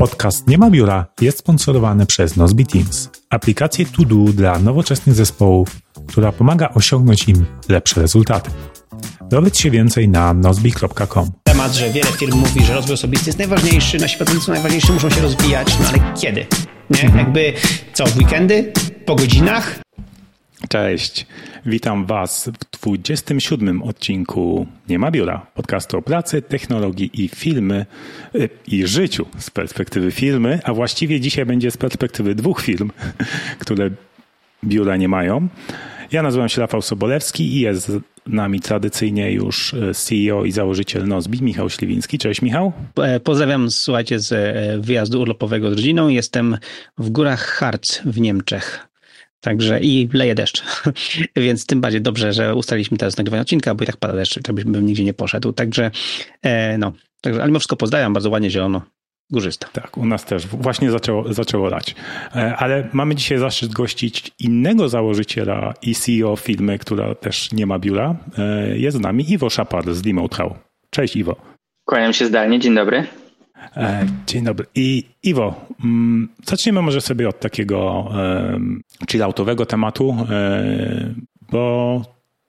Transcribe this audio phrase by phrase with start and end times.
[0.00, 5.68] Podcast Nie ma biura jest sponsorowany przez Nozbi Teams, aplikację to do dla nowoczesnych zespołów,
[6.06, 8.50] która pomaga osiągnąć im lepsze rezultaty.
[9.30, 11.30] Dowiedz się więcej na nozbi.com.
[11.44, 15.20] Temat, że wiele firm mówi, że rozwój osobisty jest najważniejszy, nasi pracownicy najważniejsi muszą się
[15.20, 16.46] rozwijać, no ale kiedy?
[16.90, 17.02] Nie?
[17.02, 17.18] Mhm.
[17.18, 17.52] Jakby
[17.92, 18.72] co, w weekendy?
[19.06, 19.80] Po godzinach?
[20.68, 21.26] Cześć,
[21.66, 27.86] witam Was w 27 odcinku Nie ma biura, podcastu o pracy, technologii i filmy
[28.34, 32.90] y, i życiu z perspektywy firmy, a właściwie dzisiaj będzie z perspektywy dwóch firm,
[33.58, 33.90] które
[34.64, 35.48] biura nie mają.
[36.12, 41.08] Ja nazywam się Rafał Sobolewski i jest z nami tradycyjnie już y, CEO i założyciel
[41.08, 42.18] Nozbi, Michał Śliwiński.
[42.18, 42.72] Cześć Michał.
[42.96, 46.08] E, pozdrawiam, słuchajcie, z e, wyjazdu urlopowego z rodziną.
[46.08, 46.56] Jestem
[46.98, 48.89] w górach Harz w Niemczech.
[49.40, 50.62] Także i leje deszcz.
[51.36, 54.54] Więc tym bardziej dobrze, że ustaliliśmy teraz nagrywanie odcinka, bo i tak pada deszcz, tak
[54.54, 55.52] bym nigdzie nie poszedł.
[55.52, 55.90] Także
[56.42, 58.82] e, no, także, ale mimo wszystko pozdrawiam, bardzo ładnie zielono.
[59.32, 59.68] Górzysta.
[59.72, 61.94] Tak, u nas też właśnie zaczęło, zaczęło lać.
[62.36, 67.78] E, ale mamy dzisiaj zaszczyt gościć innego założyciela i CEO firmy, która też nie ma
[67.78, 68.16] biura.
[68.38, 70.02] E, jest z nami Iwo Szapar z
[70.36, 70.54] How.
[70.90, 71.36] Cześć Iwo.
[71.84, 73.06] Kłaniam się zdalnie, dzień dobry.
[73.76, 74.66] E, dzień dobry.
[74.74, 78.10] I Iwo, mm, zaczniemy może sobie od takiego
[79.10, 81.14] chilloutowego tematu, e,
[81.52, 82.02] bo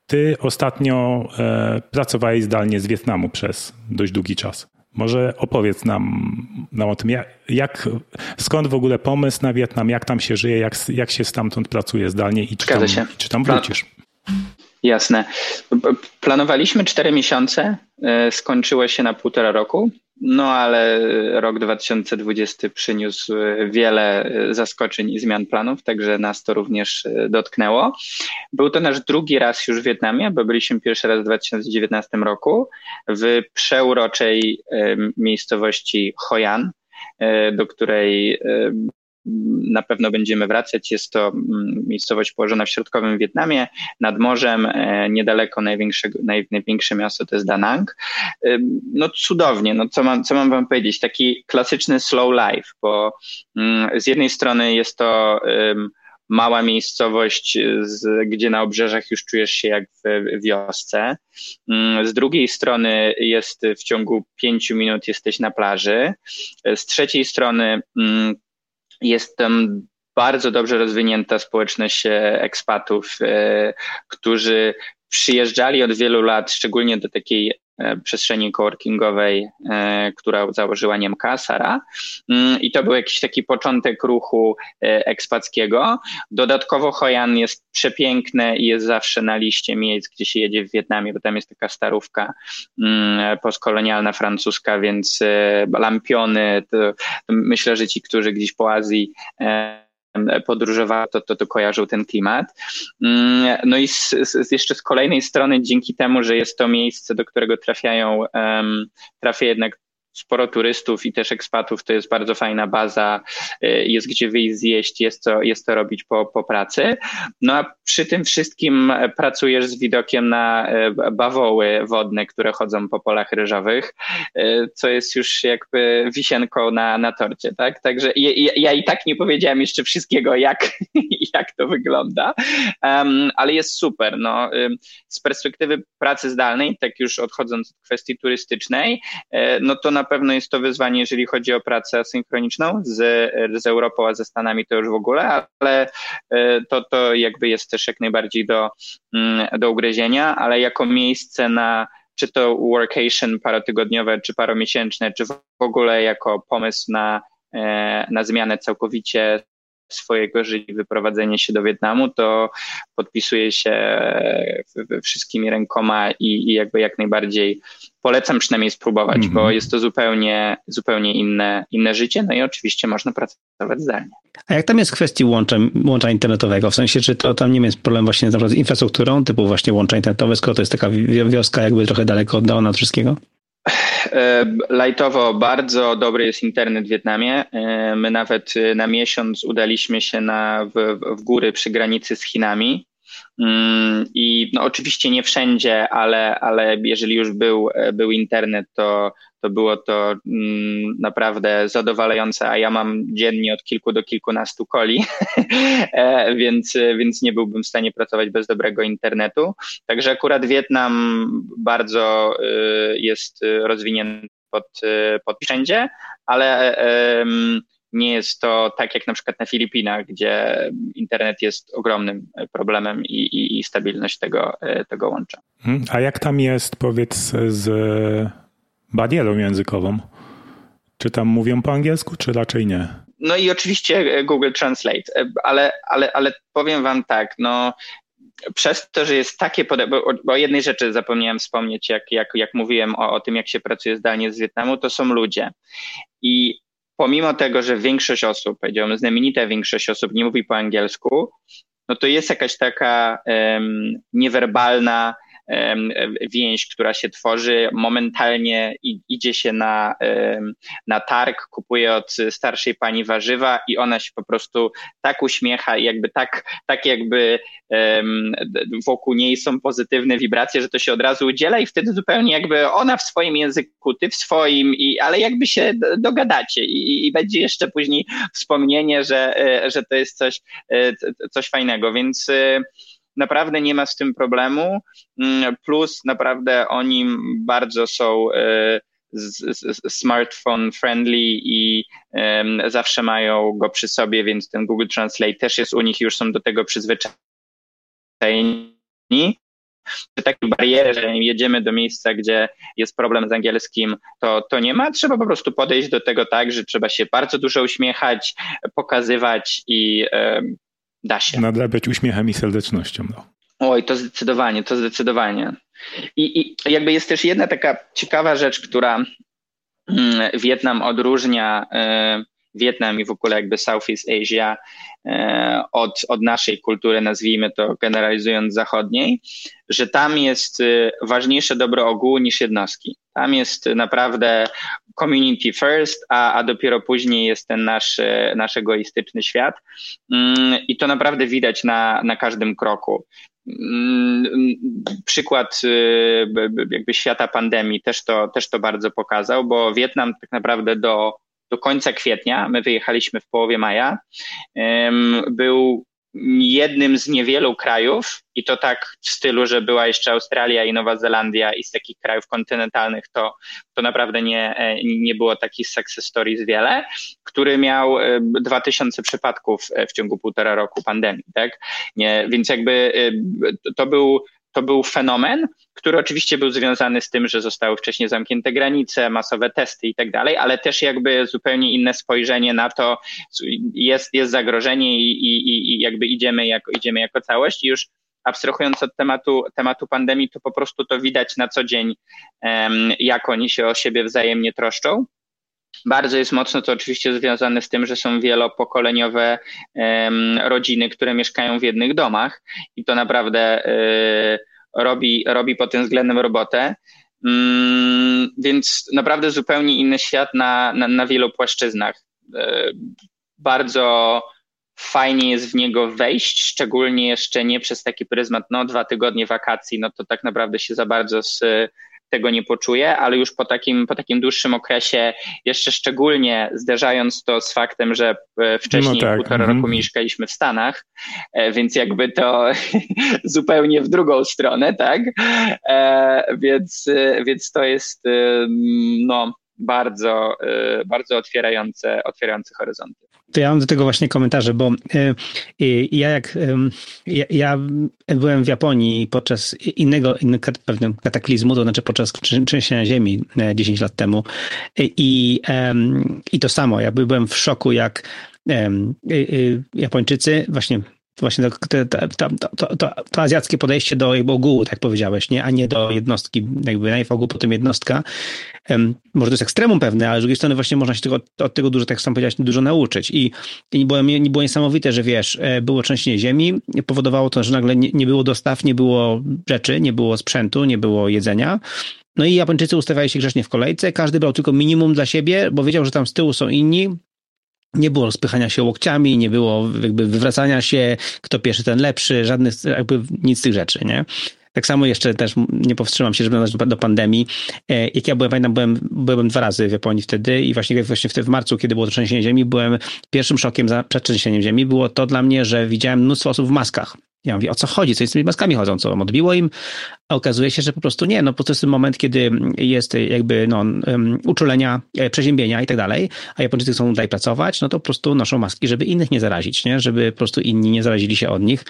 [0.08, 4.68] ty ostatnio e, pracowałeś zdalnie z Wietnamu przez dość długi czas.
[4.94, 6.32] Może opowiedz nam,
[6.72, 7.90] nam o tym, jak, jak,
[8.38, 12.10] skąd w ogóle pomysł na Wietnam, jak tam się żyje, jak, jak się stamtąd pracuje
[12.10, 12.82] zdalnie i czy tam,
[13.18, 13.86] czy tam wrócisz?
[14.84, 15.26] Jasne.
[16.20, 17.78] Planowaliśmy 4 miesiące,
[18.32, 19.90] skończyło się na półtora roku.
[20.22, 21.00] No ale
[21.42, 23.34] rok 2020 przyniósł
[23.70, 27.94] wiele zaskoczeń i zmian planów, także nas to również dotknęło.
[28.54, 32.70] Był to nasz drugi raz już w Wietnamie, bo byliśmy pierwszy raz w 2019 roku
[33.08, 34.64] w przeuroczej
[35.18, 36.72] miejscowości Hoi An,
[37.20, 38.40] e, do której
[39.72, 40.92] na pewno będziemy wracać.
[40.92, 43.68] Jest to mm, miejscowość położona w środkowym Wietnamie,
[44.00, 47.96] nad morzem, e, niedaleko największego, naj, największe miasto to jest Da Nang.
[48.94, 51.00] No cudownie, no co mam, co mam wam powiedzieć?
[51.00, 53.14] Taki klasyczny slow life, bo
[53.56, 55.40] mm, z jednej strony jest to
[56.32, 61.18] mała miejscowość, z, gdzie na obrzeżach już czujesz się jak w wiosce.
[61.70, 66.14] Mm, z drugiej strony jest w ciągu pięciu minut jesteś na plaży.
[66.76, 67.82] Z trzeciej strony
[69.02, 69.82] jest tam
[70.16, 73.74] bardzo dobrze rozwinięta społeczność e, ekspatów, e,
[74.08, 74.74] którzy
[75.10, 77.54] przyjeżdżali od wielu lat, szczególnie do takiej
[78.04, 79.50] przestrzeni coworkingowej,
[80.18, 81.82] która założyła Niemka, Sara.
[82.30, 86.00] Mm, I to był jakiś taki początek ruchu ekspackiego.
[86.32, 91.14] Dodatkowo Hojan jest przepiękne i jest zawsze na liście miejsc, gdzie się jedzie w Wietnamie,
[91.14, 92.34] bo tam jest taka starówka
[92.82, 95.20] mm, postkolonialna francuska, więc
[95.80, 96.64] lampiony,
[97.30, 99.12] myślę, że ci, którzy gdzieś po Azji
[100.46, 102.46] podróżowała, to, to, to kojarzył ten klimat.
[103.04, 107.16] Mm, no i z, z, jeszcze z kolejnej strony, dzięki temu, że jest to miejsce,
[107.16, 108.24] do którego trafiają,
[109.20, 109.81] trafia jednak
[110.14, 113.22] sporo turystów i też ekspatów, to jest bardzo fajna baza,
[113.64, 116.98] y, jest gdzie wyjść zjeść, jest co, jest to robić po, po pracy.
[117.42, 123.00] No a przy tym wszystkim pracujesz z widokiem na y, bawoły wodne, które chodzą po
[123.00, 123.94] polach ryżowych,
[124.38, 127.82] y, co jest już jakby wisienką na, na torcie, tak?
[127.82, 130.72] Także ja, ja i tak nie powiedziałem jeszcze wszystkiego, jak,
[131.34, 132.34] jak to wygląda,
[132.84, 134.18] um, ale jest super.
[134.18, 134.50] No,
[135.08, 139.02] z perspektywy pracy zdalnej, tak już odchodząc od kwestii turystycznej,
[139.62, 143.32] no to na na pewno jest to wyzwanie, jeżeli chodzi o pracę asynchroniczną z,
[143.64, 145.90] z Europą, a ze Stanami to już w ogóle, ale
[146.30, 148.70] e, to, to jakby jest też jak najbardziej do,
[149.14, 155.40] mm, do ugryzienia, ale jako miejsce na czy to workation parotygodniowe, czy paromiesięczne, czy w
[155.60, 157.22] ogóle jako pomysł na,
[157.54, 159.44] e, na zmianę całkowicie
[159.94, 162.50] swojego życia, wyprowadzenie się do Wietnamu, to
[162.96, 164.02] podpisuje się
[165.04, 167.62] wszystkimi rękoma i, i jakby jak najbardziej
[168.02, 169.34] polecam przynajmniej spróbować, mm -hmm.
[169.34, 169.56] bo mhm.
[169.56, 174.10] jest to zupełnie, zupełnie inne, inne życie, no i oczywiście można pracować zdalnie.
[174.48, 176.72] A jak tam jest w kwestii łącza, łącza internetowego?
[176.72, 180.36] W sensie, czy to tam nie jest problem właśnie z infrastrukturą, typu właśnie łącza internetowe,
[180.36, 180.90] skoro to jest taka
[181.30, 183.16] wioska jakby trochę daleko oddalona od wszystkiego?
[184.12, 187.46] E, lajtowo bardzo dobry jest internet w Wietnamie.
[187.52, 192.86] E, my nawet na miesiąc udaliśmy się na, w, w góry przy granicy z Chinami
[194.14, 199.78] I no, oczywiście nie wszędzie, ale, ale jeżeli już był, był internet, to, to było
[199.78, 205.06] to mm, naprawdę zadowalające, a ja mam dziennie od kilku do kilkunastu coli,
[205.94, 209.54] e, więc, więc nie byłbym w stanie pracować bez dobrego internetu.
[209.86, 214.82] Także akurat Wietnam bardzo y, jest rozwinięty pod,
[215.26, 215.90] pod wszędzie,
[216.26, 216.76] ale
[217.94, 220.58] nie jest to tak jak na przykład na Filipinach, gdzie
[220.96, 225.42] internet jest ogromnym problemem i, i, i stabilność tego, y, tego łącza.
[225.58, 225.86] Mhm.
[225.92, 227.70] A jak tam jest, powiedz, z
[228.94, 230.00] barierą językową?
[230.98, 232.88] Czy tam mówią po angielsku, czy raczej nie?
[233.20, 237.74] No i oczywiście Google Translate, ale, ale, ale powiem wam tak, no
[238.56, 239.78] przez to, że jest takie bo,
[240.26, 243.60] bo o jednej rzeczy zapomniałem wspomnieć, jak, jak, jak mówiłem o, o tym, jak się
[243.60, 245.52] pracuje zdalnie z Wietnamu, to są ludzie.
[246.22, 246.60] I
[247.02, 251.32] pomimo tego, że większość osób, powiedziałbym znamienita większość osób nie mówi po angielsku,
[251.90, 255.16] no to jest jakaś taka um, niewerbalna
[256.32, 258.76] więź, która się tworzy, momentalnie
[259.10, 259.96] idzie się na,
[260.88, 264.72] na targ, kupuje od starszej pani warzywa i ona się po prostu
[265.02, 267.40] tak uśmiecha i jakby tak, tak jakby
[268.86, 272.72] wokół niej są pozytywne wibracje, że to się od razu udziela i wtedy zupełnie jakby
[272.72, 277.42] ona w swoim języku, ty w swoim, i, ale jakby się dogadacie i, i będzie
[277.42, 280.42] jeszcze później wspomnienie, że, e, że to jest coś,
[280.72, 280.94] e,
[281.32, 282.62] coś fajnego, więc e,
[283.18, 284.80] naprawdę nie ma z tym problemu.
[285.20, 287.06] Mm, plus naprawdę oni
[287.46, 288.80] bardzo są e,
[289.90, 291.86] smartphone friendly i
[292.68, 296.32] zawsze mają go przy sobie, więc ten Google Translate też jest u nich, już są
[296.32, 297.18] do tego przyzwyczajeni.
[300.24, 304.92] Takie bariery, że jedziemy do miejsca, gdzie jest problem z angielskim, to, to nie ma.
[304.92, 308.34] Trzeba po prostu podejść do tego tak, że trzeba się bardzo dużo uśmiechać,
[308.76, 310.06] pokazywać i
[311.04, 311.42] Da się.
[311.42, 313.04] Nadrabiać uśmiechem i serdecznością.
[313.16, 313.28] No.
[313.60, 315.54] Oj, to zdecydowanie, to zdecydowanie.
[316.16, 319.06] I, I jakby jest też jedna taka ciekawa rzecz, która
[319.90, 321.66] mm, Wietnam odróżnia
[322.20, 324.58] y, Wietnam i w ogóle jakby Southeast Asia
[325.06, 329.22] e, od, od naszej kultury, nazwijmy to generalizując zachodniej,
[329.70, 332.98] że tam jest y, ważniejsze dobro ogółu niż jednostki.
[333.14, 334.48] Tam jest naprawdę
[334.96, 339.56] community first, a, a dopiero później jest ten nasz, e, nasz egoistyczny świat.
[340.12, 343.06] Mm, I to naprawdę widać na, na każdym kroku.
[343.48, 344.24] Mm,
[345.06, 346.34] przykład y,
[346.72, 351.14] jakby świata pandemii też to, też to bardzo pokazał, bo Wietnam tak naprawdę do
[351.52, 353.98] do końca kwietnia, my wyjechaliśmy w połowie maja,
[355.32, 355.86] był
[356.40, 360.96] jednym z niewielu krajów, i to tak w stylu, że była jeszcze Australia i Nowa
[360.96, 363.36] Zelandia, i z takich krajów kontynentalnych to,
[363.74, 366.86] to naprawdę nie, e, nie było takich success stories wiele,
[367.24, 367.98] który miał
[368.42, 371.60] 2000 przypadków e, w ciągu półtora roku pandemii, tak?
[371.96, 377.28] Nie, więc jakby e, to był to był fenomen, który oczywiście był związany z tym,
[377.28, 381.94] że zostały wcześniej zamknięte granice, masowe testy i tak dalej, ale też jakby zupełnie inne
[381.94, 382.98] spojrzenie na to,
[383.74, 387.88] jest, jest zagrożenie i, i, i jakby idziemy jako, idziemy jako całość i już
[388.24, 391.96] abstrahując od tematu, tematu pandemii, to po prostu to widać na co dzień,
[393.00, 395.06] jak oni się o siebie wzajemnie troszczą.
[395.86, 399.40] Bardzo jest mocno to oczywiście związane z tym, że są wielopokoleniowe
[400.44, 402.42] rodziny, które mieszkają w jednych domach
[402.76, 404.40] i to naprawdę y,
[404.76, 406.76] robi, robi pod tym względem robotę.
[407.26, 411.96] Mm, więc naprawdę zupełnie inny świat na, na, na wielu płaszczyznach.
[412.36, 412.40] Y,
[413.38, 414.22] bardzo
[414.80, 419.80] fajnie jest w niego wejść, szczególnie jeszcze nie przez taki pryzmat, no dwa tygodnie wakacji,
[419.80, 421.40] no to tak naprawdę się za bardzo z
[422.12, 425.14] tego nie poczuje, ale już po takim, po takim dłuższym okresie,
[425.46, 429.16] jeszcze szczególnie zderzając to z faktem, że e, wcześniej no tak.
[429.16, 429.58] półtora mhm.
[429.58, 430.86] roku mieszkaliśmy w Stanach,
[431.34, 432.52] e, więc jakby to
[433.24, 435.02] zupełnie w drugą stronę, tak?
[435.70, 436.86] E, więc,
[437.26, 438.04] więc to jest
[439.08, 440.36] no, bardzo,
[440.86, 443.06] bardzo otwierające, otwierające horyzonty.
[443.34, 444.72] To ja mam do tego właśnie komentarze, bo
[445.92, 446.38] ja jak
[447.30, 447.58] ja,
[448.08, 450.52] byłem w Japonii podczas innego, innego
[451.02, 452.14] kataklizmu, to znaczy podczas
[452.46, 453.24] trzęsienia ziemi
[453.56, 454.24] 10 lat temu
[454.78, 455.42] i,
[456.32, 458.04] i to samo, ja byłem w szoku jak
[459.74, 460.80] Japończycy właśnie
[461.20, 461.58] właśnie to,
[462.18, 465.44] to, to, to, to azjackie podejście do jakby ogółu, tak powiedziałeś, nie?
[465.44, 468.04] a nie do jednostki, jakby najpierw ogół, potem jednostka.
[468.70, 471.54] Um, może to jest ekstremum pewne, ale z drugiej strony właśnie można się tego, od
[471.54, 473.12] tego dużo, tak sam powiedziałeś, dużo nauczyć.
[473.12, 473.32] I,
[473.72, 476.54] i było, nie było niesamowite, że wiesz, e, było trzęsienie ziemi,
[476.86, 480.78] powodowało to, że nagle nie, nie było dostaw, nie było rzeczy, nie było sprzętu, nie
[480.78, 481.60] było jedzenia.
[482.16, 485.64] No i Japończycy ustawiali się grzecznie w kolejce, każdy brał tylko minimum dla siebie, bo
[485.64, 486.90] wiedział, że tam z tyłu są inni,
[487.74, 492.64] nie było rozpychania się łokciami, nie było jakby wywracania się, kto pierwszy, ten lepszy, żadnych,
[492.64, 494.06] jakby nic z tych rzeczy, nie?
[494.54, 497.28] Tak samo jeszcze też nie powstrzymam się, żeby dodać do, pandemii.
[497.70, 501.10] E, jak ja byłem, pamiętam, byłem, byłem dwa razy w Japonii wtedy i właśnie, właśnie
[501.10, 502.78] wtedy w marcu, kiedy było trzęsienie ziemi, byłem
[503.10, 504.66] pierwszym szokiem za, przed trzęsieniem ziemi.
[504.66, 506.98] Było to dla mnie, że widziałem mnóstwo osób w maskach.
[507.26, 507.96] Ja mówię, o co chodzi?
[507.96, 508.78] Co z tymi maskami chodzą?
[508.78, 509.50] Co odbiło im?
[510.12, 511.22] A okazuje się, że po prostu nie.
[511.22, 516.10] No po prostu moment, kiedy jest jakby no, um, uczulenia, e, przeziębienia i tak dalej,
[516.36, 519.66] a Japończycy chcą tutaj pracować, no to po prostu noszą maski, żeby innych nie zarazić,
[519.66, 519.80] nie?
[519.80, 521.66] Żeby po prostu inni nie zarazili się od nich.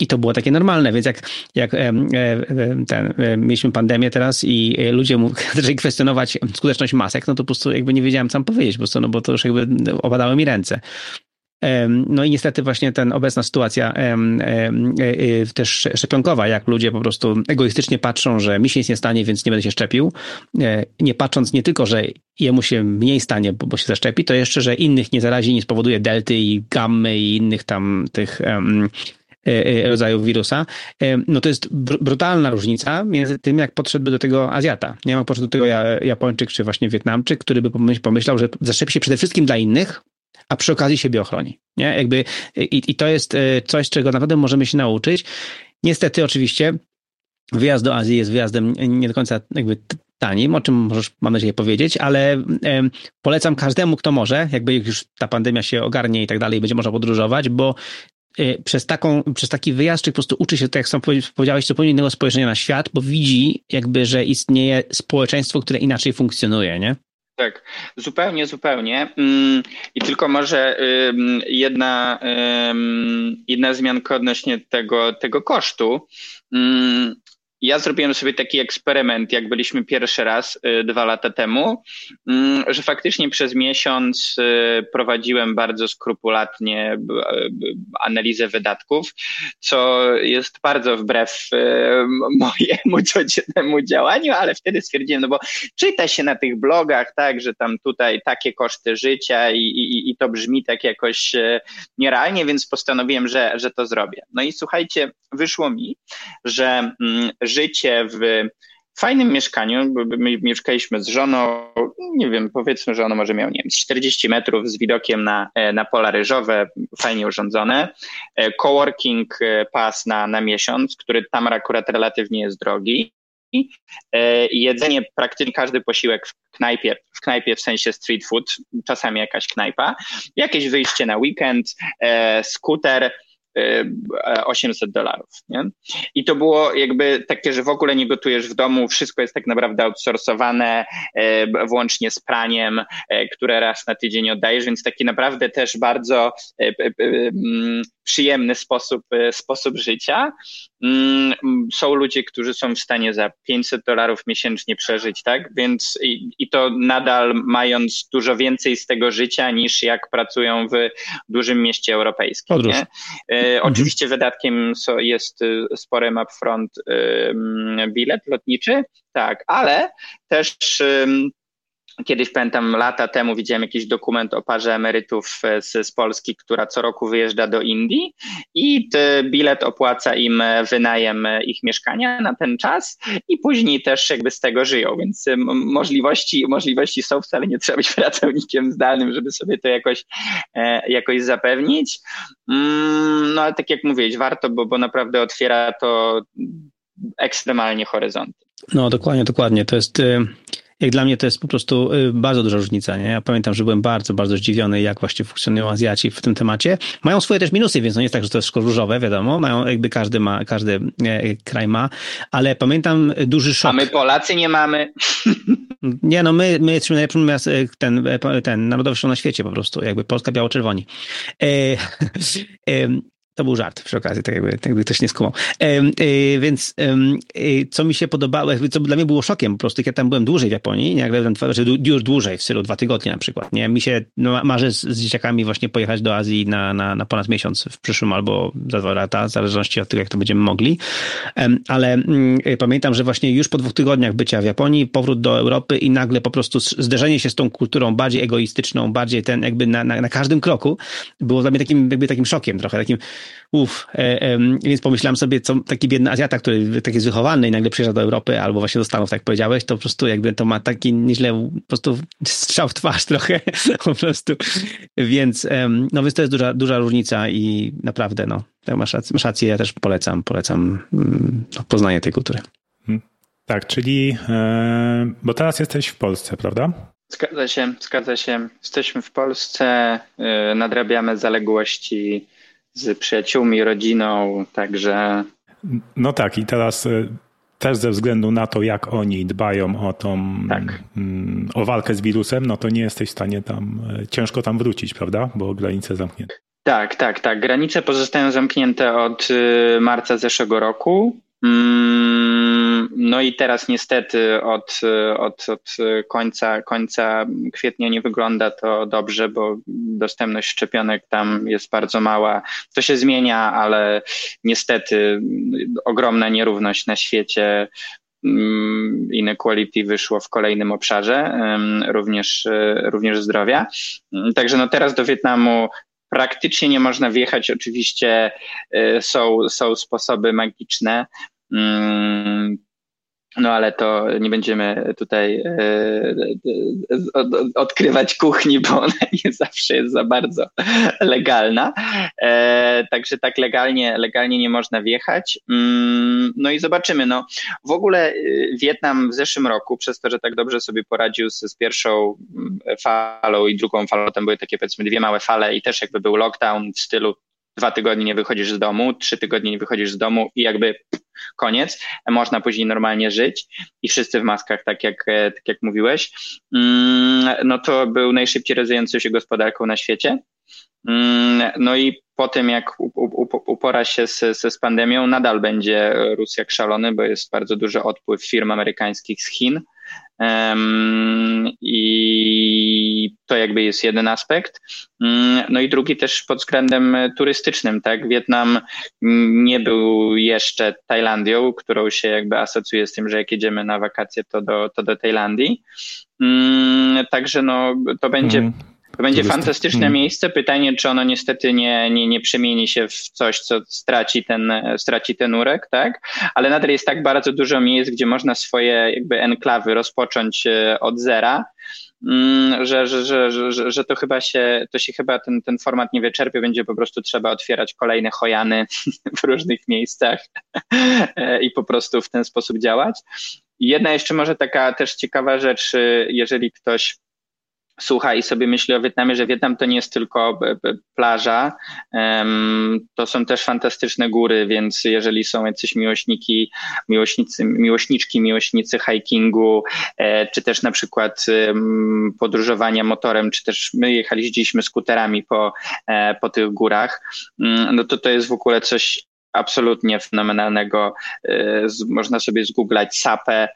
[0.00, 2.08] I to było takie normalne, więc jak, jak um,
[2.86, 5.18] ten, mieliśmy pandemię teraz i ludzie
[5.54, 8.80] zaczęli kwestionować skuteczność masek, no to po prostu jakby nie wiedziałem, co mam powiedzieć, po
[8.80, 9.66] prostu, no bo to już jakby
[10.02, 10.80] opadały mi ręce.
[11.88, 14.16] No i niestety właśnie ten obecna sytuacja e,
[15.00, 19.24] e, też szczepionkowa, jak ludzie po prostu egoistycznie patrzą, że mi się nic nie stanie,
[19.24, 20.12] więc nie będę się szczepił,
[20.60, 22.02] e, nie patrząc nie tylko, że
[22.40, 26.00] jemu się mniej stanie, bo się zaszczepi, to jeszcze, że innych nie zarazi, nie spowoduje
[26.00, 28.40] delty i gammy i innych tam tych
[29.84, 30.66] rodzajów wirusa,
[31.28, 31.68] no to jest
[32.00, 34.96] brutalna różnica między tym, jak podszedłby do tego Azjata.
[35.04, 35.66] Nie jak podszedł do tego
[36.02, 37.70] Japończyk czy właśnie Wietnamczyk, który by
[38.02, 40.02] pomyślał, że zaszczepi się przede wszystkim dla innych,
[40.48, 41.58] a przy okazji siebie ochroni.
[41.76, 41.84] Nie?
[41.84, 42.24] Jakby,
[42.56, 45.24] i, I to jest e, coś, czego naprawdę możemy się nauczyć.
[45.82, 46.72] Niestety, oczywiście,
[47.52, 49.76] wyjazd do Azji jest wyjazdem nie do końca jakby
[50.18, 52.42] tanim, o czym możesz, mam nadzieję, powiedzieć, ale
[53.22, 56.92] polecam każdemu, kto może, jakby już ta pandemia się ogarnie i tak dalej, będzie można
[56.92, 57.74] podróżować, bo
[58.38, 61.00] e, przez, taką, przez taki wyjazd, czy po prostu uczy się, tak jak sam
[61.34, 66.78] powiedziałeś, zupełnie innego spojrzenia na świat, bo widzi jakby, że istnieje społeczeństwo, które inaczej funkcjonuje,
[66.78, 66.96] nie?
[67.36, 67.62] Tak,
[67.96, 69.12] zupełnie, zupełnie.
[69.16, 69.62] Mm,
[69.94, 70.78] I tylko może
[71.46, 72.18] jedna,
[73.48, 76.08] jedna wzmianka odnośnie tego, tego kosztu.
[77.64, 81.82] Ja zrobiłem sobie taki eksperyment, jak byliśmy pierwszy raz y, dwa lata temu,
[82.28, 86.98] mm, że faktycznie przez miesiąc y, prowadziłem bardzo skrupulatnie
[88.00, 89.14] analizę wydatków,
[89.58, 91.58] co jest bardzo wbrew y,
[92.38, 95.38] mojemu codziennemu działaniu, ale wtedy stwierdziłem, no bo
[95.76, 100.16] czyta się na tych blogach, tak, że tam tutaj takie koszty życia i, i, i
[100.16, 101.32] to brzmi tak jakoś
[101.98, 104.22] nierealnie, więc postanowiłem, że, że to zrobię.
[104.32, 105.96] No i słuchajcie, wyszło mi,
[106.44, 108.48] że mm, życie w
[108.98, 111.66] fajnym mieszkaniu, my mieszkaliśmy z żoną,
[112.16, 115.72] nie wiem, powiedzmy, że ono może miał, nie wiem, 40 metrów z widokiem na, e,
[115.72, 116.66] na pola ryżowe,
[117.00, 117.88] fajnie urządzone,
[118.36, 123.12] e, coworking e, pass na, na miesiąc, który tam akurat relatywnie jest drogi,
[124.50, 128.44] jedzenie, praktycznie każdy posiłek w knajpie, w knajpie w sensie street food,
[128.86, 129.94] czasami jakaś knajpa,
[130.36, 131.74] jakieś wyjście na weekend,
[132.42, 133.12] skuter,
[134.44, 135.28] 800 dolarów.
[136.14, 139.46] I to było jakby takie, że w ogóle nie gotujesz w domu, wszystko jest tak
[139.46, 140.84] naprawdę outsourcowane,
[141.14, 146.32] e, włącznie z praniem, e, które raz na tydzień oddajesz, więc taki naprawdę też bardzo
[146.60, 150.32] e, mm, przyjemny sposób, sposób życia.
[150.82, 151.34] Mm,
[151.74, 155.48] są ludzie, którzy są w stanie za 500 dolarów miesięcznie przeżyć, tak?
[155.56, 160.88] Więc i, i to nadal mając dużo więcej z tego życia niż jak pracują w
[161.28, 162.56] dużym mieście europejskim.
[162.62, 162.86] Nie?
[163.44, 163.72] E, mhm.
[163.72, 166.70] Oczywiście wydatkiem jest y, sporym upfront
[167.88, 168.82] bilet lotniczy,
[169.12, 169.90] tak, ale
[170.28, 170.82] też
[172.04, 176.66] Kiedyś pamiętam lata temu widziałem jakiś dokument o parze emerytów e, z, z Polski, która
[176.66, 178.14] co roku wyjeżdża do Indii
[178.54, 178.88] i
[179.24, 182.98] bilet opłaca im e, wynajem e, ich mieszkania na ten czas
[183.28, 185.24] i później też jakby z tego żyją, więc
[185.54, 190.04] możliwości, możliwości są, wcale nie trzeba być pracownikiem zdalnym, żeby sobie to jakoś,
[190.88, 191.98] jakoś zapewnić.
[192.48, 196.20] Mm, no ale tak jak mówiłeś, warto, bo, bo naprawdę otwiera to
[197.18, 198.46] ekstremalnie horyzonty.
[198.72, 199.64] No dokładnie, dokładnie.
[199.64, 200.02] To jest
[200.80, 202.96] jak dla mnie to jest po prostu y, bardzo duża różnica.
[202.96, 203.04] Nie?
[203.04, 206.78] Ja pamiętam, że byłem bardzo, bardzo zdziwiony, jak właśnie funkcjonują Azjaci w tym temacie.
[207.04, 209.40] Mają swoje też minusy, więc to nie jest tak, że to jest wszystko różowe, wiadomo.
[209.40, 211.90] Mają, jakby każdy ma, każdy e, kraj ma,
[212.30, 213.70] ale pamiętam duży szok.
[213.70, 214.92] A my Polacy nie mamy.
[216.02, 217.38] Nie, no my, my jesteśmy najlepszym e,
[217.78, 220.86] ten, e, ten narodowością na świecie po prostu, jakby Polska biało-czerwoni.
[221.42, 221.46] E,
[222.70, 222.88] e,
[223.34, 225.32] to był żart przy okazji, tak jakby, tak jakby ktoś nie skumał.
[225.58, 226.96] E, więc e,
[227.70, 230.24] co mi się podobało, co dla mnie było szokiem po prostu, jak ja tam byłem
[230.24, 231.34] dłużej w Japonii, nie, jak tam,
[231.84, 235.00] już dłużej, w stylu dwa tygodnie na przykład, nie, mi się no, marzy z, z
[235.00, 238.92] dzieciakami właśnie pojechać do Azji na, na, na ponad miesiąc w przyszłym albo za dwa
[238.92, 240.78] lata, w zależności od tego, jak to będziemy mogli,
[241.68, 245.78] ale mm, pamiętam, że właśnie już po dwóch tygodniach bycia w Japonii, powrót do Europy
[245.78, 249.84] i nagle po prostu zderzenie się z tą kulturą bardziej egoistyczną, bardziej ten jakby na,
[249.84, 250.78] na, na każdym kroku,
[251.20, 252.98] było dla mnie takim jakby takim szokiem trochę, takim
[253.52, 257.50] uff, e, e, więc pomyślałem sobie, co taki biedny Azjata, który taki jest wychowany i
[257.50, 260.44] nagle przyjeżdża do Europy albo właśnie do Stanów, tak powiedziałeś, to po prostu jakby to
[260.44, 263.40] ma taki nieźle, po prostu strzał w twarz trochę,
[263.84, 264.34] po prostu.
[264.96, 265.46] Więc,
[265.92, 268.44] no więc to jest duża, duża różnica i naprawdę, no,
[268.76, 272.38] masz rację, masz rację ja też polecam, polecam mm, no, poznanie tej kultury.
[272.86, 273.02] Hmm.
[273.46, 276.72] Tak, czyli, e, bo teraz jesteś w Polsce, prawda?
[277.08, 278.48] Zgadza się, zgadza się.
[278.62, 279.64] Jesteśmy w Polsce,
[280.18, 282.26] e, nadrabiamy zaległości
[282.74, 285.24] z przyjaciółmi, rodziną, także.
[285.96, 287.08] No tak, i teraz e,
[287.58, 290.82] też ze względu na to, jak oni dbają o tą, tak.
[290.96, 294.94] Mm, o walkę z wirusem, no to nie jesteś w stanie tam, ciężko tam wrócić,
[294.94, 295.30] prawda?
[295.34, 296.34] Bo granice zamknięte.
[296.62, 297.40] Tak, tak, tak.
[297.40, 299.28] Granice pozostają zamknięte od
[299.80, 301.20] marca zeszłego roku.
[303.06, 304.80] No i teraz niestety od,
[305.18, 305.76] od, od
[306.08, 312.42] końca, końca kwietnia nie wygląda to dobrze, bo dostępność szczepionek tam jest bardzo mała.
[312.74, 314.02] To się zmienia, ale
[314.44, 315.20] niestety
[315.84, 317.68] ogromna nierówność na świecie.
[318.24, 321.38] Mm, inequality wyszło w kolejnym obszarze,
[321.88, 322.48] również,
[322.84, 323.66] również zdrowia.
[324.34, 325.68] Także no teraz do Wietnamu
[326.10, 327.50] praktycznie nie można wjechać.
[327.50, 328.32] Oczywiście
[328.70, 331.06] e, są, są sposoby magiczne,
[331.52, 332.58] Mm,
[333.36, 335.58] no ale to nie będziemy tutaj e,
[337.16, 337.22] e,
[337.54, 340.46] odkrywać kuchni, bo ona nie zawsze jest za bardzo
[341.00, 341.72] legalna.
[342.22, 345.38] E, także tak legalnie, legalnie nie można wjechać.
[345.50, 347.06] Mm, no i zobaczymy.
[347.06, 347.26] No,
[347.64, 348.14] w ogóle
[348.60, 353.46] Wietnam w zeszłym roku, przez to, że tak dobrze sobie poradził z, pierwszą mm, falą
[353.46, 356.72] i drugą falą, tam były takie powiedzmy dwie małe fale i też jakby był lockdown
[356.72, 357.14] w stylu
[357.56, 360.74] dwa tygodnie nie wychodzisz z domu, trzy tygodnie nie wychodzisz z domu i jakby
[361.36, 361.84] koniec.
[362.08, 363.46] Można później normalnie żyć
[363.82, 366.12] i wszyscy w maskach, tak jak, e, tak jak mówiłeś.
[366.54, 370.18] Mm, no to był najszybciej rozwijający się gospodarką na świecie.
[370.88, 372.70] Mm, no i po tym, jak
[373.46, 378.26] upora się z, z, pandemią, nadal będzie rósł jak szalony, bo jest bardzo duży odpływ
[378.26, 379.60] firm amerykańskich z Chin.
[381.60, 384.60] I to jakby jest jeden aspekt.
[385.00, 388.08] Mm, no i drugi też pod względem turystycznym, tak?
[388.08, 388.60] Wietnam
[389.32, 394.24] nie był jeszcze Tajlandią, którą się jakby asocjuje z tym, że jak jedziemy na wakacje,
[394.24, 395.62] to do, to do Tajlandii.
[396.20, 398.52] Mm, także no, to będzie mm.
[398.96, 399.92] To będzie fantastyczne hmm.
[399.92, 400.30] miejsce.
[400.30, 405.16] Pytanie, czy ono niestety nie, nie, nie przemieni się w coś, co straci ten, straci
[405.16, 406.00] ten urek, tak?
[406.34, 411.00] Ale nadal jest tak bardzo dużo miejsc, gdzie można swoje jakby enklawy rozpocząć e, od
[411.00, 411.44] zera.
[412.06, 415.92] Mm, że, że, że, że, że to chyba się, to się chyba ten, ten format
[415.92, 418.66] nie wyczerpie, będzie po prostu trzeba otwierać kolejne chojany
[419.18, 420.26] w różnych miejscach
[421.16, 423.00] e, i po prostu w ten sposób działać.
[423.60, 426.96] Jedna jeszcze może taka też ciekawa rzecz, e, jeżeli ktoś
[427.80, 431.52] słucha i sobie myśli o Wietnamie, że Wietnam to nie jest tylko e, e, plaża,
[432.94, 436.50] to są też fantastyczne góry, więc jeżeli są jacyś miłośniki,
[436.88, 439.64] miłośnicy, miłośniczki, miłośnicy hikingu,
[439.96, 441.26] e, czy też na przykład
[442.20, 445.52] podróżowania motorem, czy też my jechaliśmy skuterami po,
[446.20, 447.00] po tych górach,
[447.40, 450.94] mm, no to to jest w ogóle coś absolutnie fenomenalnego.
[451.88, 453.48] Można sobie zgooglać Sapę,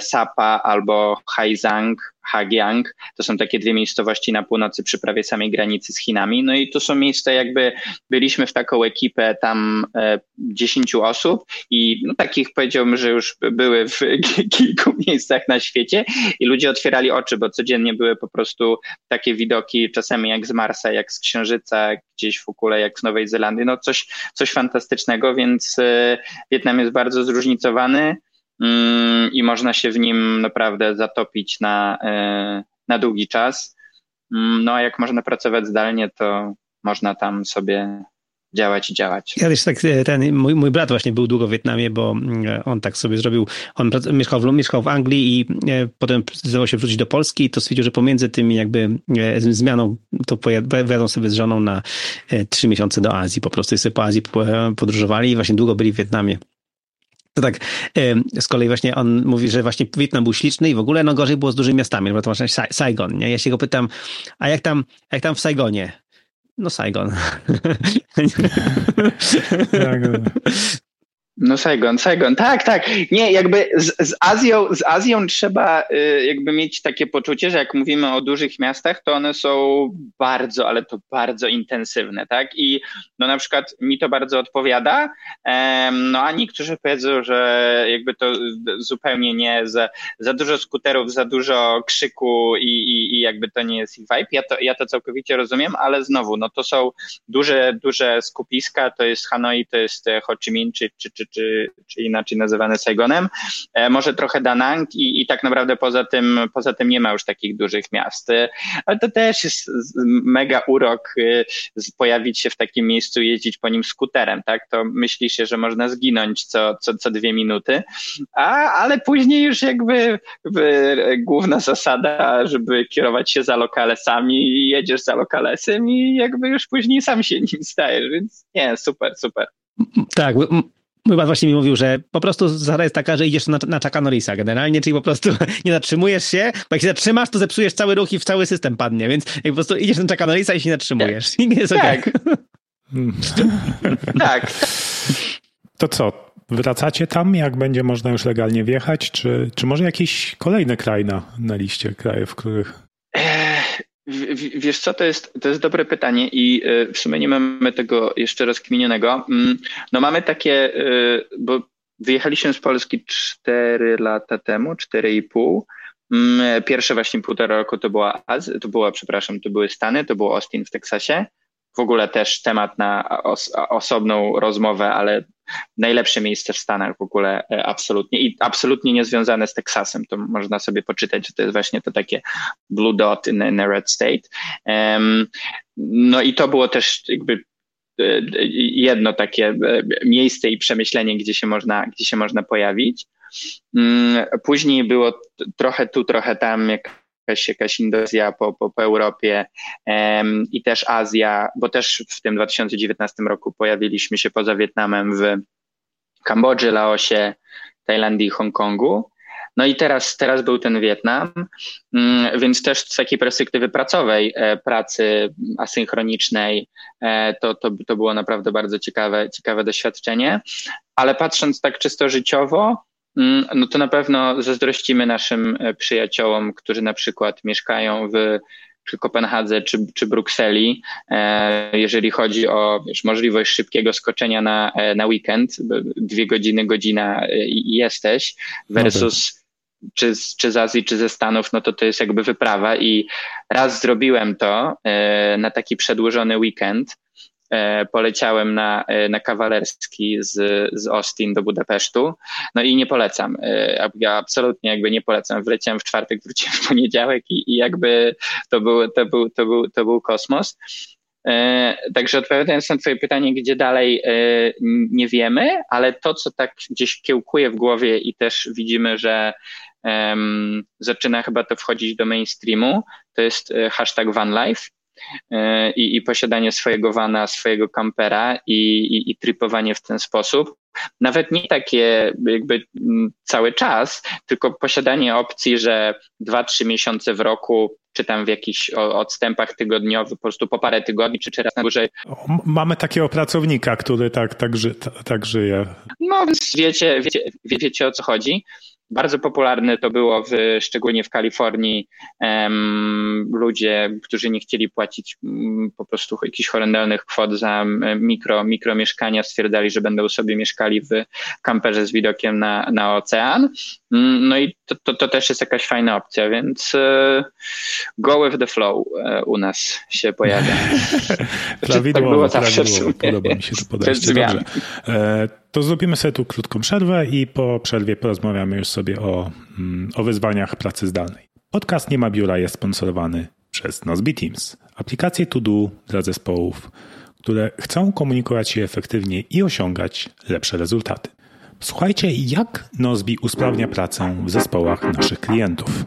[0.00, 2.94] Sapa albo Haizang, Hagiang.
[3.16, 6.44] To są takie dwie miejscowości na północy przy prawie samej granicy z Chinami.
[6.44, 7.72] No i to są miejsca jakby,
[8.10, 13.88] byliśmy w taką ekipę tam e, dziesięciu osób i no, takich powiedziałbym, że już były
[13.88, 14.00] w
[14.56, 16.04] kilku miejscach na świecie
[16.40, 18.76] i ludzie otwierali oczy, bo codziennie były po prostu
[19.08, 23.28] takie widoki czasami jak z Marsa, jak z Księżyca, gdzieś w ogóle jak z Nowej
[23.28, 26.18] Zelandii, no coś, coś fantastycznego, więc e,
[26.50, 28.16] Wietnam jest bardzo zróżnicowany.
[28.60, 33.76] Mm, i można się w nim naprawdę zatopić na, e, na długi czas.
[34.34, 38.04] Mm, no a jak można pracować zdalnie, to można tam sobie
[38.56, 39.34] działać i działać.
[39.36, 42.62] Ja też tak, e, ten, mój, mój brat właśnie był długo w Wietnamie, bo mm,
[42.64, 46.76] on tak sobie zrobił, on mieszkał w, mieszkał w Anglii i e, potem zdecydował się
[46.76, 48.98] wrócić do Polski i to stwierdził, że pomiędzy tymi jakby
[49.38, 51.82] zmianą to pojadą sobie z żoną na
[52.50, 54.22] trzy miesiące do Azji, po prostu i sobie po Azji
[54.76, 56.38] podróżowali i właśnie długo byli w Wietnamie.
[57.36, 57.58] To tak,
[58.40, 61.36] z kolei właśnie on mówi, że właśnie Wietnam był śliczny i w ogóle no gorzej
[61.36, 63.30] było z dużymi miastami, bo to masz Saigon, nie?
[63.30, 63.88] Ja się go pytam,
[64.38, 65.92] a jak tam, jak tam w Saigonie?
[66.58, 67.12] No Saigon.
[69.70, 70.00] Tak.
[71.38, 72.90] No Saigon, Saigon, tak, tak.
[73.10, 77.74] Nie, jakby z, z, Azją, z Azją trzeba y, jakby mieć takie poczucie, że jak
[77.74, 82.50] mówimy o dużych miastach, to one są bardzo, ale to bardzo intensywne, tak?
[82.58, 82.80] I
[83.18, 85.12] no na przykład mi to bardzo odpowiada,
[85.92, 88.32] no a niektórzy powiedzą, że jakby to
[88.78, 93.78] zupełnie nie, za, za dużo skuterów, za dużo krzyku i, i, i jakby to nie
[93.78, 94.28] jest ich vibe.
[94.32, 96.90] Ja to, ja to całkowicie rozumiem, ale znowu, no to są
[97.28, 101.70] duże, duże skupiska, to jest Hanoi, to jest Ho Chi Minh, czy, czy, czy czy,
[101.86, 103.28] czy, inaczej nazywane Saigonem,
[103.74, 107.24] e, może trochę Danang i, i tak naprawdę poza tym, poza tym nie ma już
[107.24, 108.30] takich dużych miast.
[108.30, 108.48] E,
[108.86, 109.68] ale to też jest
[110.24, 111.44] mega urok e,
[111.96, 114.68] pojawić się w takim miejscu, jeździć po nim skuterem, tak?
[114.70, 117.82] To myśli się, że można zginąć co, co, co dwie minuty,
[118.32, 120.18] a, ale później już jakby
[121.18, 127.22] główna zasada, żeby kierować się za lokalesami, jedziesz za lokalesem i jakby już później sam
[127.22, 129.46] się nim stajesz, więc nie, super, super.
[130.14, 130.36] Tak,
[131.06, 133.80] Mój pan właśnie mi mówił, że po prostu zasada jest taka, że idziesz na, na
[133.80, 135.30] Chucka Norrisa generalnie, czyli po prostu
[135.64, 138.76] nie zatrzymujesz się, bo jak się zatrzymasz, to zepsujesz cały ruch i w cały system
[138.76, 141.30] padnie, więc jak po prostu idziesz na Chucka Norrisa i się nie zatrzymujesz.
[141.30, 141.38] Tak.
[141.38, 142.10] I nie jest tak.
[143.80, 143.96] Okay.
[144.18, 144.52] tak.
[145.78, 146.32] To co?
[146.48, 151.22] Wracacie tam, jak będzie można już legalnie wjechać, czy, czy może jakiś kolejny kraj na,
[151.38, 152.34] na liście krajów,
[154.06, 154.58] w.
[154.58, 158.14] Wiesz co, to jest, to jest dobre pytanie i e, w sumie nie mamy tego
[158.16, 159.26] jeszcze rozkminionego.
[159.30, 159.58] Mm,
[159.92, 161.60] no mamy takie, e, bo
[161.98, 165.60] wyjechaliśmy z Polski 4 lata temu, 4,5.
[166.12, 170.16] Mm, pierwsze właśnie półtora roku to była Az, to była, przepraszam, to były Stany, to
[170.16, 171.26] było Austin w Teksasie.
[171.76, 175.24] W ogóle też temat na os osobną rozmowę, ale
[175.76, 180.04] najlepsze miejsce w Stanach w ogóle e, absolutnie i absolutnie niezwiązane z Teksasem.
[180.04, 182.22] To można sobie poczytać, że to jest właśnie to takie
[182.70, 184.28] blue dot in, in a red state.
[185.76, 187.44] No i to było też jakby
[188.00, 188.20] e,
[188.72, 193.06] jedno takie e, miejsce i przemyślenie, gdzie się można, gdzie się można pojawić.
[193.76, 195.20] Mm, później było
[195.56, 199.46] trochę tu, trochę tam, jak jakaś, jakaś Indozja po, po, po Europie
[200.52, 205.22] i też Azja, bo też w tym 2019 roku pojawiliśmy się poza Wietnamem w
[206.24, 207.34] Kambodży, Laosie,
[207.84, 209.10] Tajlandii i Hongkongu.
[209.56, 211.32] No i teraz, teraz był ten Wietnam,
[211.94, 216.68] mm, więc też z takiej perspektywy pracowej, e, pracy asynchronicznej,
[217.00, 220.40] e, to, to, to było naprawdę bardzo ciekawe, ciekawe doświadczenie.
[220.96, 222.85] Ale patrząc tak czysto życiowo,
[223.54, 228.38] no to na pewno zazdrościmy naszym e, przyjaciołom, którzy na przykład mieszkają w
[228.90, 234.94] czy Kopenhadze, czy, czy Brukseli, e, jeżeli chodzi o wiesz, możliwość szybkiego skoczenia na, e,
[234.94, 235.56] na weekend,
[235.96, 238.34] dwie godziny, godzina i jesteś,
[238.70, 239.32] versus
[239.82, 242.76] no czy, czy z Azji, czy ze Stanów, no to to jest jakby wyprawa.
[242.76, 243.08] I
[243.50, 244.76] raz zrobiłem to
[245.38, 246.96] na taki przedłużony weekend,
[247.92, 250.32] poleciałem na, e, na kawalerski z,
[250.72, 252.14] z Austin do Budapesztu.
[252.54, 253.36] No i nie polecam.
[253.42, 255.44] E, ja absolutnie jakby nie polecam.
[255.44, 258.16] Wleciałem w czwartek, wróciłem w poniedziałek i, i jakby
[258.50, 260.58] to był, to, był, to, był, to był kosmos.
[261.94, 264.02] Także odpowiadając na Twoje pytanie, gdzie dalej
[264.90, 269.32] nie wiemy, ale to, co tak gdzieś kiełkuje w głowie i też widzimy, że
[269.84, 272.82] um, zaczyna chyba to wchodzić do mainstreamu,
[273.14, 274.85] to jest hashtag vanlife E,
[275.76, 280.54] i, i posiadanie swojego vana, swojego kampera i, i, i tripowanie w ten sposób.
[281.00, 287.20] Nawet nie takie jakby mm, cały czas, tylko posiadanie opcji, że dwa, trzy miesiące w
[287.20, 291.56] roku czy tam w jakichś odstępach tygodniowych, po prostu po parę tygodni, czy, czy raz
[291.56, 291.88] na dłużej.
[292.44, 295.66] Mamy takiego pracownika, który tak, tak, ży, tak żyje.
[296.00, 298.44] No więc wiecie, wiecie, wiecie o co chodzi.
[298.90, 301.88] Bardzo popularne to było w, szczególnie w Kalifornii.
[302.20, 307.64] Um, ludzie, którzy nie chcieli płacić um, po prostu jakichś horrendalnych kwot za
[308.00, 310.88] mikro, mikro mieszkania, stwierdzali, że będą sobie mieszkali w
[311.42, 313.42] kamperze z widokiem na, na ocean.
[313.90, 317.24] Um, no i to, to, to, też jest jakaś fajna opcja, więc uh,
[317.98, 320.56] go with the flow uh, u nas się pojawia.
[321.60, 322.62] prawidłowo, tak było zawsze
[323.00, 324.14] Podoba mi się to podejście.
[324.14, 324.40] Dobrze.
[324.88, 329.90] E, to zrobimy sobie tu krótką przerwę i po przerwie porozmawiamy już sobie o, mm,
[329.94, 331.28] o wyzwaniach pracy zdalnej.
[331.50, 336.70] Podcast Nie ma biura jest sponsorowany przez Nozbe Teams, aplikację to do dla zespołów,
[337.18, 341.10] które chcą komunikować się efektywnie i osiągać lepsze rezultaty.
[341.60, 345.84] Słuchajcie, jak Nozbe usprawnia pracę w zespołach naszych klientów.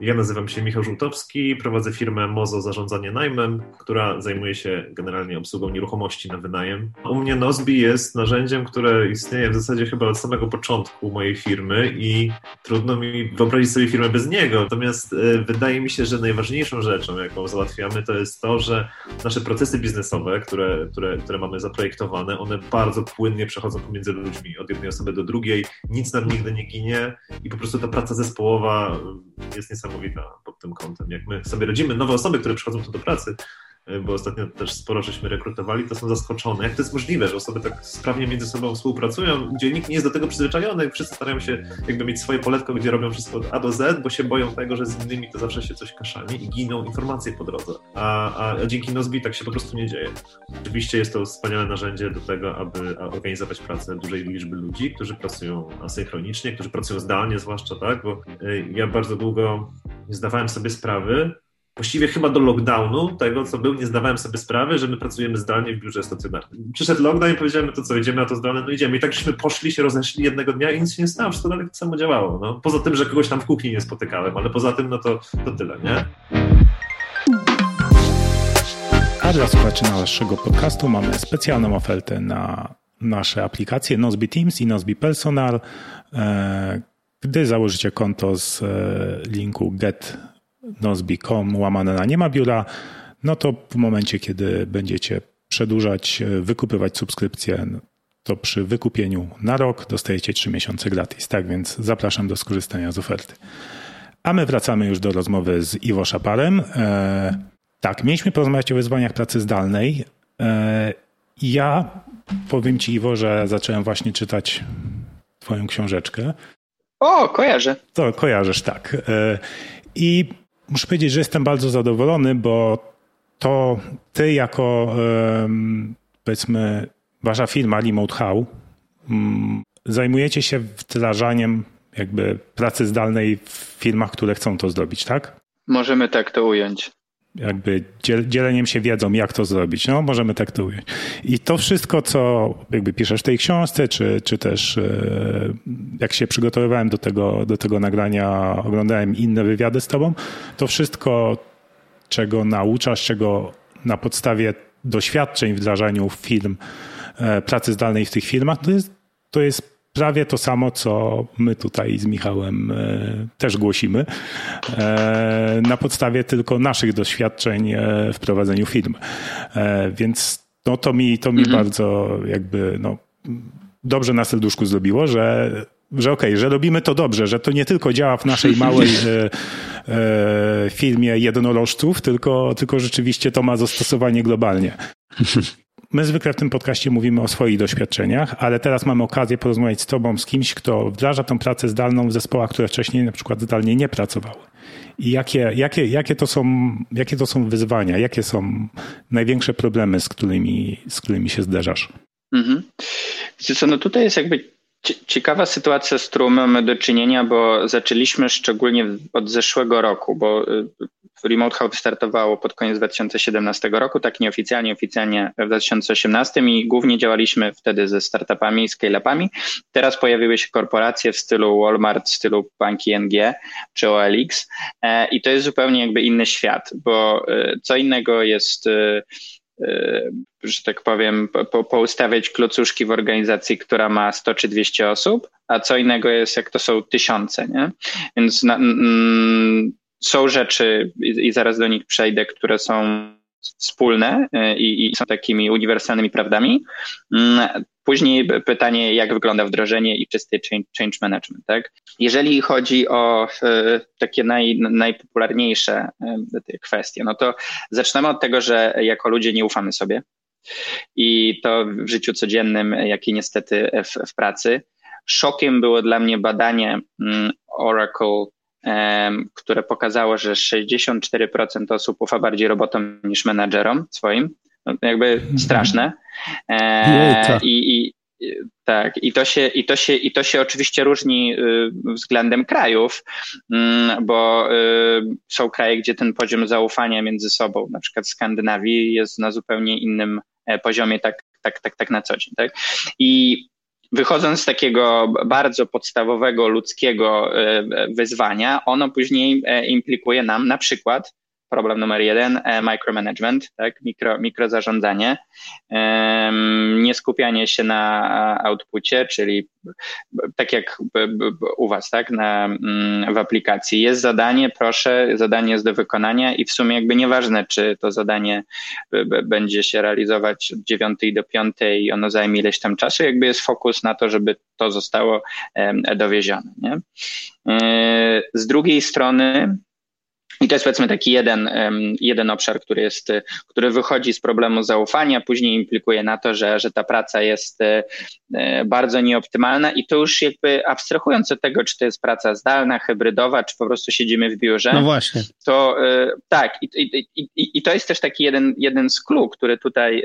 [0.00, 5.70] Ja nazywam się Michał Żółtowski, prowadzę firmę Mozo Zarządzanie Najmem, która zajmuje się generalnie obsługą
[5.70, 6.92] nieruchomości na wynajem.
[7.04, 11.94] U mnie Nozbi jest narzędziem, które istnieje w zasadzie chyba od samego początku mojej firmy
[11.98, 12.30] i
[12.62, 14.62] trudno mi wyobrazić sobie firmę bez niego.
[14.62, 18.88] Natomiast e, wydaje mi się, że najważniejszą rzeczą, jaką załatwiamy, to jest to, że
[19.24, 24.70] nasze procesy biznesowe, które, które, które mamy zaprojektowane, one bardzo płynnie przechodzą pomiędzy ludźmi, od
[24.70, 29.00] jednej osoby do drugiej, nic nam nigdy nie ginie i po prostu ta praca zespołowa
[29.56, 29.83] jest niesamowita
[30.44, 31.10] pod tym kątem.
[31.10, 33.36] Jak my sobie rodzimy nowe osoby, które przychodzą tu do pracy,
[34.04, 36.64] bo ostatnio też sporo żeśmy rekrutowali, to są zaskoczone.
[36.64, 40.06] Jak to jest możliwe, że osoby tak sprawnie między sobą współpracują, gdzie nikt nie jest
[40.06, 43.60] do tego przyzwyczajony, wszyscy starają się jakby mieć swoje poletko, gdzie robią wszystko od A
[43.60, 46.48] do Z, bo się boją tego, że z innymi to zawsze się coś kaszani i
[46.48, 47.72] giną informacje po drodze.
[47.94, 50.08] A, a dzięki Nozbi tak się po prostu nie dzieje.
[50.62, 55.68] Oczywiście jest to wspaniałe narzędzie do tego, aby organizować pracę dużej liczby ludzi, którzy pracują
[55.82, 59.72] asynchronicznie, którzy pracują zdalnie zwłaszcza, tak, bo e, ja bardzo długo
[60.08, 61.43] nie zdawałem sobie sprawy,
[61.76, 65.76] właściwie chyba do lockdownu, tego co był, nie zdawałem sobie sprawy, że my pracujemy zdalnie
[65.76, 66.72] w biurze stacjonarnym.
[66.72, 68.96] Przyszedł lockdown i powiedziałem, to co, idziemy na to zdalne, no idziemy.
[68.96, 71.66] I tak żeśmy poszli, się rozeszli jednego dnia i nic się nie stało, wszystko dalej
[71.66, 72.38] tak samo działało.
[72.42, 72.60] No.
[72.60, 75.52] Poza tym, że kogoś tam w kuchni nie spotykałem, ale poza tym, no to, to
[75.52, 76.04] tyle, nie?
[79.22, 84.94] A dla słuchaczy naszego podcastu mamy specjalną ofertę na nasze aplikacje Nozbe Teams i Nozbe
[84.94, 85.60] Personal.
[86.12, 86.82] E,
[87.20, 88.66] gdy założycie konto z e,
[89.28, 90.18] linku get
[90.80, 92.64] nozbi.com łamane na nie ma biura,
[93.24, 97.66] no to w momencie, kiedy będziecie przedłużać, e, wykupywać subskrypcję,
[98.22, 101.28] to przy wykupieniu na rok dostajecie 3 miesiące gratis.
[101.28, 103.34] Tak więc zapraszam do skorzystania z oferty.
[104.22, 106.62] A my wracamy już do rozmowy z Iwo Szaparem.
[106.76, 107.38] E,
[107.80, 110.04] tak, mieliśmy porozmawiać o wyzwaniach pracy zdalnej.
[110.40, 110.92] E,
[111.42, 111.90] ja
[112.48, 114.64] powiem Ci, Iwo, że zacząłem właśnie czytać
[115.38, 116.34] Twoją książeczkę.
[117.00, 117.76] O, kojarzę.
[117.92, 118.96] To kojarzysz, tak.
[119.08, 119.38] E,
[119.94, 120.28] I
[120.68, 122.78] muszę powiedzieć, że jestem bardzo zadowolony, bo
[123.38, 123.80] to
[124.12, 124.96] ty jako
[126.24, 126.86] powiedzmy
[127.22, 128.46] wasza firma Remote How
[129.10, 131.64] mm, zajmujecie się wdrażaniem
[131.96, 135.40] jakby pracy zdalnej w firmach, które chcą to zrobić, tak?
[135.66, 136.90] Możemy tak to ująć
[137.34, 137.84] jakby
[138.26, 139.88] dzieleniem się wiedzą, jak to zrobić.
[139.88, 140.84] No, możemy tak to ująć.
[141.24, 145.54] I to wszystko, co jakby piszesz w tej książce, czy, czy też e,
[146.00, 150.14] jak się przygotowywałem do tego, do tego nagrania, oglądałem inne wywiady z tobą,
[150.56, 151.38] to wszystko,
[152.08, 153.52] czego nauczasz, czego
[153.84, 156.56] na podstawie doświadczeń w wdrażaniu firm,
[157.18, 158.90] e, pracy zdalnej w tych firmach, to jest,
[159.30, 164.06] to jest prawie to samo, co my tutaj z Michałem e, też głosimy,
[164.78, 167.78] e, na podstawie tylko naszych doświadczeń e,
[168.12, 168.94] w prowadzeniu firm.
[169.92, 171.56] Więc no, to mi, to mi mhm.
[171.56, 172.98] bardzo jakby no,
[173.84, 175.50] dobrze na serduszku zrobiło, że
[175.92, 178.88] że okej, okay, że robimy to dobrze, że to nie tylko działa w naszej małej
[178.88, 179.30] e,
[179.88, 184.76] e, firmie jednorożców, tylko, tylko rzeczywiście to ma zastosowanie globalnie.
[185.94, 189.86] My zwykle w tym podcaście mówimy o swoich doświadczeniach, ale teraz mamy okazję porozmawiać z
[189.86, 193.76] Tobą, z kimś, kto wdraża tą pracę zdalną w zespołach, które wcześniej na przykład zdalnie
[193.76, 194.40] nie pracowały.
[194.98, 196.44] I jakie, jakie, jakie, to, są,
[196.92, 198.68] jakie to są wyzwania, jakie są
[199.10, 201.88] największe problemy, z którymi, z którymi się zderzasz?
[202.32, 202.62] Mhm.
[203.36, 204.53] Co, no tutaj jest jakby
[205.06, 210.68] Ciekawa sytuacja, z którą mamy do czynienia, bo zaczęliśmy szczególnie od zeszłego roku, bo y,
[211.24, 217.52] Remote Hub startowało pod koniec 2017 roku, tak nieoficjalnie, oficjalnie w 2018 i głównie działaliśmy
[217.52, 219.28] wtedy ze startupami, scale-upami.
[219.72, 223.12] Teraz pojawiły się korporacje w stylu Walmart, w stylu banki ING
[223.72, 224.48] czy OLX
[224.82, 229.02] e, i to jest zupełnie jakby inny świat, bo y, co innego jest Y,
[230.42, 235.60] że tak powiem, po, poustawiać klocuszki w organizacji, która ma 100 czy 200 osób, a
[235.60, 237.70] co innego jest, jak to są tysiące, nie?
[238.16, 242.74] Więc na, mm, są rzeczy, i, i zaraz do nich przejdę, które są
[243.58, 246.64] wspólne y, i, i, są takimi uniwersalnymi prawdami.
[247.14, 250.40] Mm, później pytanie, jak wygląda wdrożenie i czysty
[250.78, 251.46] change management.
[251.46, 251.72] Tak?
[251.98, 255.88] Jeżeli chodzi o y, takie naj, najpopularniejsze
[256.50, 257.34] y, kwestie, no to
[257.70, 260.02] zaczynamy od tego, że jako ludzie nie ufamy sobie.
[260.96, 264.62] I to w życiu codziennym, jak i niestety w, w pracy.
[265.06, 268.24] Szokiem było dla mnie badanie mm, Oracle
[269.34, 271.28] które pokazało, że 64%
[271.68, 274.30] osób ufa bardziej robotom niż menadżerom swoim.
[274.66, 275.38] No, jakby mhm.
[275.38, 275.92] straszne.
[276.48, 277.94] E, I, i,
[278.64, 283.04] tak, i to, się, i, to się, i to się oczywiście różni y, względem krajów,
[283.52, 288.92] mm, bo y, są kraje, gdzie ten poziom zaufania między sobą, na przykład w Skandynawii,
[288.92, 292.34] jest na zupełnie innym e, poziomie, tak, tak, tak, tak na co dzień.
[292.36, 292.52] Tak?
[292.98, 293.38] I
[293.94, 297.30] wychodząc z takiego bardzo podstawowego ludzkiego
[297.96, 301.14] wyzwania, ono później implikuje nam na przykład
[301.48, 305.16] problem numer jeden, e, micromanagement, tak, mikro, mikrozarządzanie,
[306.82, 309.48] nie skupianie się na outpucie, czyli
[310.36, 310.78] tak jak
[311.56, 313.80] u Was, tak, na, mm, w aplikacji.
[313.80, 318.44] Jest zadanie, proszę, zadanie jest do wykonania i w sumie jakby nieważne, czy to zadanie
[319.24, 323.40] będzie się realizować od 9 do 5 i ono zajmie ileś tam czasu, jakby jest
[323.40, 325.22] fokus na to, żeby to zostało
[325.96, 326.52] dowiezione.
[326.58, 326.78] Nie?
[327.48, 329.56] E, z drugiej strony,
[330.40, 331.50] i to jest powiedzmy taki jeden,
[332.00, 333.08] jeden obszar, który, jest,
[333.46, 337.84] który wychodzi z problemu zaufania, później implikuje na to, że, że ta praca jest e,
[338.34, 342.78] e, bardzo nieoptymalna i to już jakby abstrahując od tego, czy to jest praca zdalna,
[342.78, 344.72] hybrydowa, czy po prostu siedzimy w biurze.
[344.72, 345.22] No właśnie.
[345.46, 349.28] To e, tak, i, i, i, i to jest też taki jeden, jeden z clue,
[349.28, 350.04] który tutaj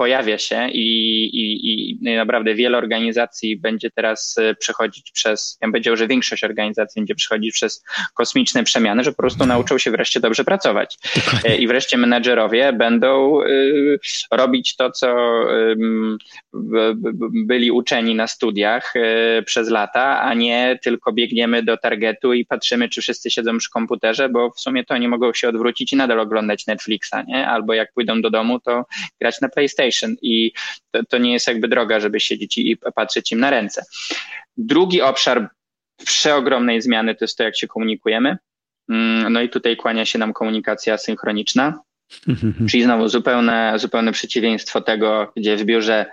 [0.00, 5.72] pojawia się i, i, i naprawdę wiele organizacji będzie teraz e, przechodzić przez, ja bym
[5.72, 7.84] powiedział, że większość organizacji będzie przechodzić przez
[8.14, 10.98] kosmiczne przemiany, że po prostu nauczą się wreszcie dobrze pracować.
[11.44, 13.98] E, I wreszcie menadżerowie będą y,
[14.32, 15.10] robić to, co
[17.46, 18.94] byli uczeni na studiach
[19.46, 24.28] przez lata, a nie tylko biegniemy do targetu i patrzymy, czy wszyscy siedzą przy komputerze,
[24.28, 27.46] bo w sumie to nie mogą się odwrócić i nadal oglądać Netflixa, nie?
[27.46, 28.84] Albo jak pójdą do domu, to
[29.20, 29.89] grać na PlayStation
[30.22, 30.52] i
[30.90, 33.84] to, to nie jest jakby droga, żeby siedzieć i patrzeć im na ręce.
[34.56, 35.48] Drugi obszar
[36.04, 38.38] przeogromnej zmiany to jest to, jak się komunikujemy.
[38.88, 41.80] Mm, no i tutaj kłania się nam komunikacja synchroniczna.
[42.70, 46.06] Czyli znowu zupełne, zupełne przeciwieństwo tego, gdzie w biurze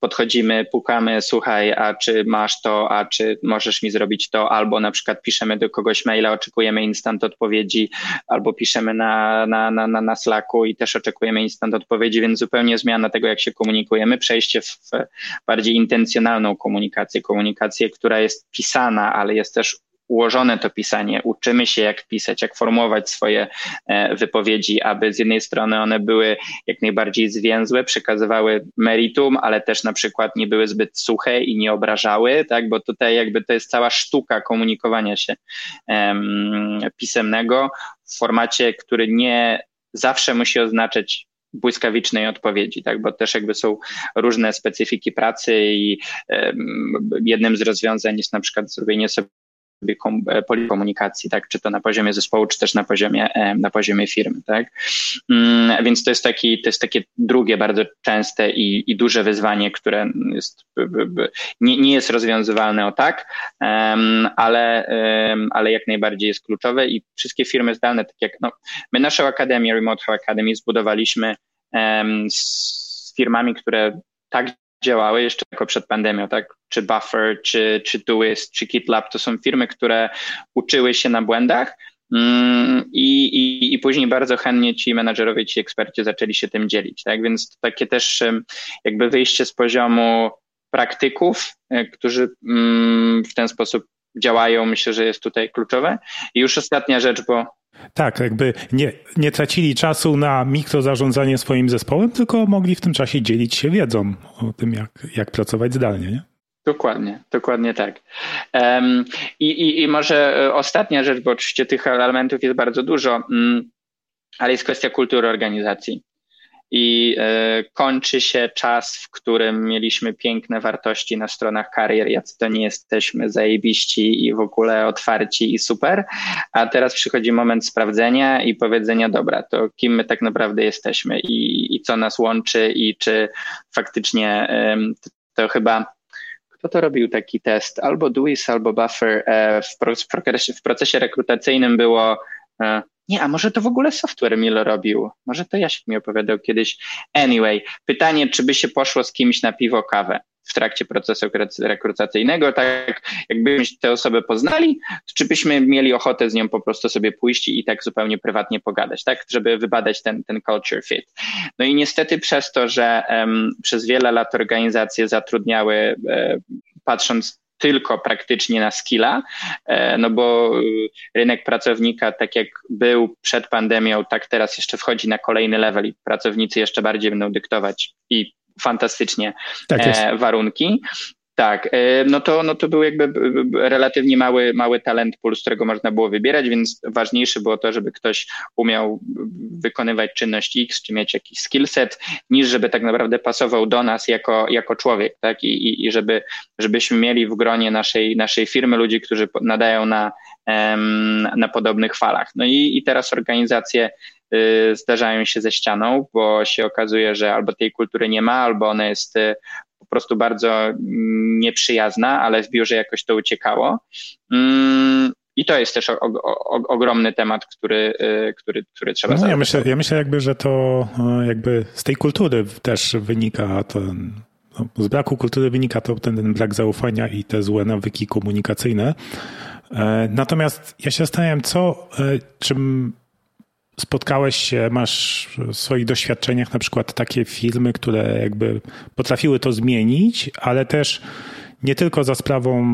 [0.00, 4.90] podchodzimy, pukamy, słuchaj, a czy masz to, a czy możesz mi zrobić to, albo na
[4.90, 7.90] przykład piszemy do kogoś maila, oczekujemy instant odpowiedzi,
[8.28, 13.10] albo piszemy na, na, na, na Slacku i też oczekujemy instant odpowiedzi, więc zupełnie zmiana
[13.10, 14.90] tego, jak się komunikujemy, przejście w
[15.46, 19.76] bardziej intencjonalną komunikację, komunikację, która jest pisana, ale jest też
[20.10, 23.46] ułożone to pisanie, uczymy się jak pisać, jak formułować swoje
[23.86, 29.84] e, wypowiedzi, aby z jednej strony one były jak najbardziej zwięzłe, przekazywały meritum, ale też
[29.84, 33.70] na przykład nie były zbyt suche i nie obrażały, tak, bo tutaj jakby to jest
[33.70, 35.34] cała sztuka komunikowania się
[35.86, 37.70] um, pisemnego
[38.04, 43.76] w formacie, który nie zawsze musi oznaczać błyskawicznej odpowiedzi, tak, bo też jakby są
[44.16, 49.28] różne specyfiki pracy i um, jednym z rozwiązań jest na przykład zrobienie sobie
[49.88, 51.48] E, komunikacji, tak?
[51.48, 54.40] czy to na poziomie zespołu, czy też na poziomie, e, na poziomie firmy.
[54.46, 54.66] Tak?
[55.30, 59.70] Mm, więc to jest, taki, to jest takie drugie bardzo częste i, i duże wyzwanie,
[59.70, 60.64] które jest,
[61.60, 63.26] nie, nie jest rozwiązywalne o tak,
[64.36, 64.86] ale,
[65.50, 68.50] ale jak najbardziej jest kluczowe i wszystkie firmy zdalne, tak jak no,
[68.92, 71.36] my naszą akademię, Remote Academy zbudowaliśmy
[72.30, 74.46] z firmami, które tak
[74.84, 76.54] działały jeszcze jako przed pandemią, tak?
[76.68, 80.10] Czy Buffer, czy, czy Doist, czy GitLab to są firmy, które
[80.54, 81.74] uczyły się na błędach
[82.14, 87.02] mm, i, i, i później bardzo chętnie ci menadżerowie, ci eksperci zaczęli się tym dzielić,
[87.02, 87.22] tak?
[87.22, 88.22] Więc to takie też
[88.84, 90.30] jakby wyjście z poziomu
[90.70, 93.84] praktyków, e, którzy mm, w ten sposób
[94.22, 95.98] działają, myślę, że jest tutaj kluczowe.
[96.34, 97.46] I już ostatnia rzecz, bo
[97.94, 103.22] tak, jakby nie, nie tracili czasu na mikrozarządzanie swoim zespołem, tylko mogli w tym czasie
[103.22, 106.10] dzielić się wiedzą o tym, jak, jak pracować zdalnie.
[106.10, 106.22] Nie?
[106.64, 108.00] Dokładnie, dokładnie tak.
[108.52, 109.04] Um,
[109.40, 113.70] i, i, I może e, ostatnia rzecz, bo oczywiście tych elementów jest bardzo dużo, um,
[114.38, 116.02] ale jest kwestia kultury organizacji
[116.70, 122.48] i e, kończy się czas, w którym mieliśmy piękne wartości na stronach karier, jacy to
[122.48, 126.04] nie jesteśmy zajebiści i w ogóle otwarci i super,
[126.52, 131.66] a teraz przychodzi moment sprawdzenia i powiedzenia, dobra, to kim my tak naprawdę jesteśmy i,
[131.76, 133.28] i co nas łączy i czy
[133.74, 134.48] faktycznie
[135.34, 135.86] to, chyba
[136.60, 137.78] kto to robił taki test?
[137.78, 139.22] Albo Dewis, albo Buffer.
[139.26, 139.62] E,
[140.56, 142.18] w procesie rekrutacyjnym było
[142.62, 145.10] e, nie, a może to w ogóle software Milo robił?
[145.26, 146.78] Może to Jasiek mi opowiadał kiedyś.
[147.12, 150.20] Anyway, pytanie, czy by się poszło z kimś na piwo, kawę
[150.50, 151.26] w trakcie procesu
[151.60, 154.80] rekrutacyjnego, tak jakbyśmy tę osobę poznali,
[155.14, 159.04] czy byśmy mieli ochotę z nią po prostu sobie pójść i tak zupełnie prywatnie pogadać,
[159.04, 161.04] tak, żeby wybadać ten, ten culture fit.
[161.58, 166.40] No i niestety przez to, że um, przez wiele lat organizacje zatrudniały, um,
[166.84, 169.22] patrząc tylko praktycznie na skilla,
[169.66, 175.08] e, no bo y, rynek pracownika, tak jak był przed pandemią, tak teraz jeszcze wchodzi
[175.08, 179.32] na kolejny level i pracownicy jeszcze bardziej będą dyktować i fantastycznie
[179.68, 180.82] tak e, warunki
[181.40, 183.12] Tak, e, no to, no to był jakby
[183.68, 187.92] relatywnie mały, mały talent pool, z którego można było wybierać, więc ważniejsze było to, żeby
[187.92, 188.26] ktoś
[188.56, 189.00] umiał
[189.62, 191.98] wykonywać czynność X, czy mieć jakiś skillset,
[192.30, 195.44] niż żeby tak naprawdę pasował do nas jako, jako człowiek, tak?
[195.44, 196.22] I, i, i żeby,
[196.58, 200.12] żebyśmy mieli w gronie naszej, naszej firmy ludzi, którzy nadają na,
[201.36, 202.30] na podobnych falach.
[202.34, 203.90] No i, i teraz organizacje
[204.34, 208.68] y, zdarzają się ze ścianą, bo się okazuje, że albo tej kultury nie ma, albo
[208.68, 209.34] ona jest y,
[209.90, 210.72] prostu bardzo
[211.38, 213.78] nieprzyjazna, ale w biurze jakoś to uciekało.
[214.32, 219.28] Mm, I to jest też o, o, ogromny temat, który, y, który, który trzeba no,
[219.28, 220.88] ja myślę, ja myślę jakby, że to
[221.26, 224.12] jakby z tej kultury też wynika ten,
[224.58, 228.94] no, z braku kultury wynika to ten, ten brak zaufania i te złe nawyki komunikacyjne.
[229.70, 232.92] E, natomiast ja się zastanawiam, co, e, czym
[233.80, 238.60] spotkałeś się, masz w swoich doświadczeniach na przykład takie filmy, które jakby
[238.94, 241.02] potrafiły to zmienić, ale też
[241.62, 242.66] nie tylko za sprawą,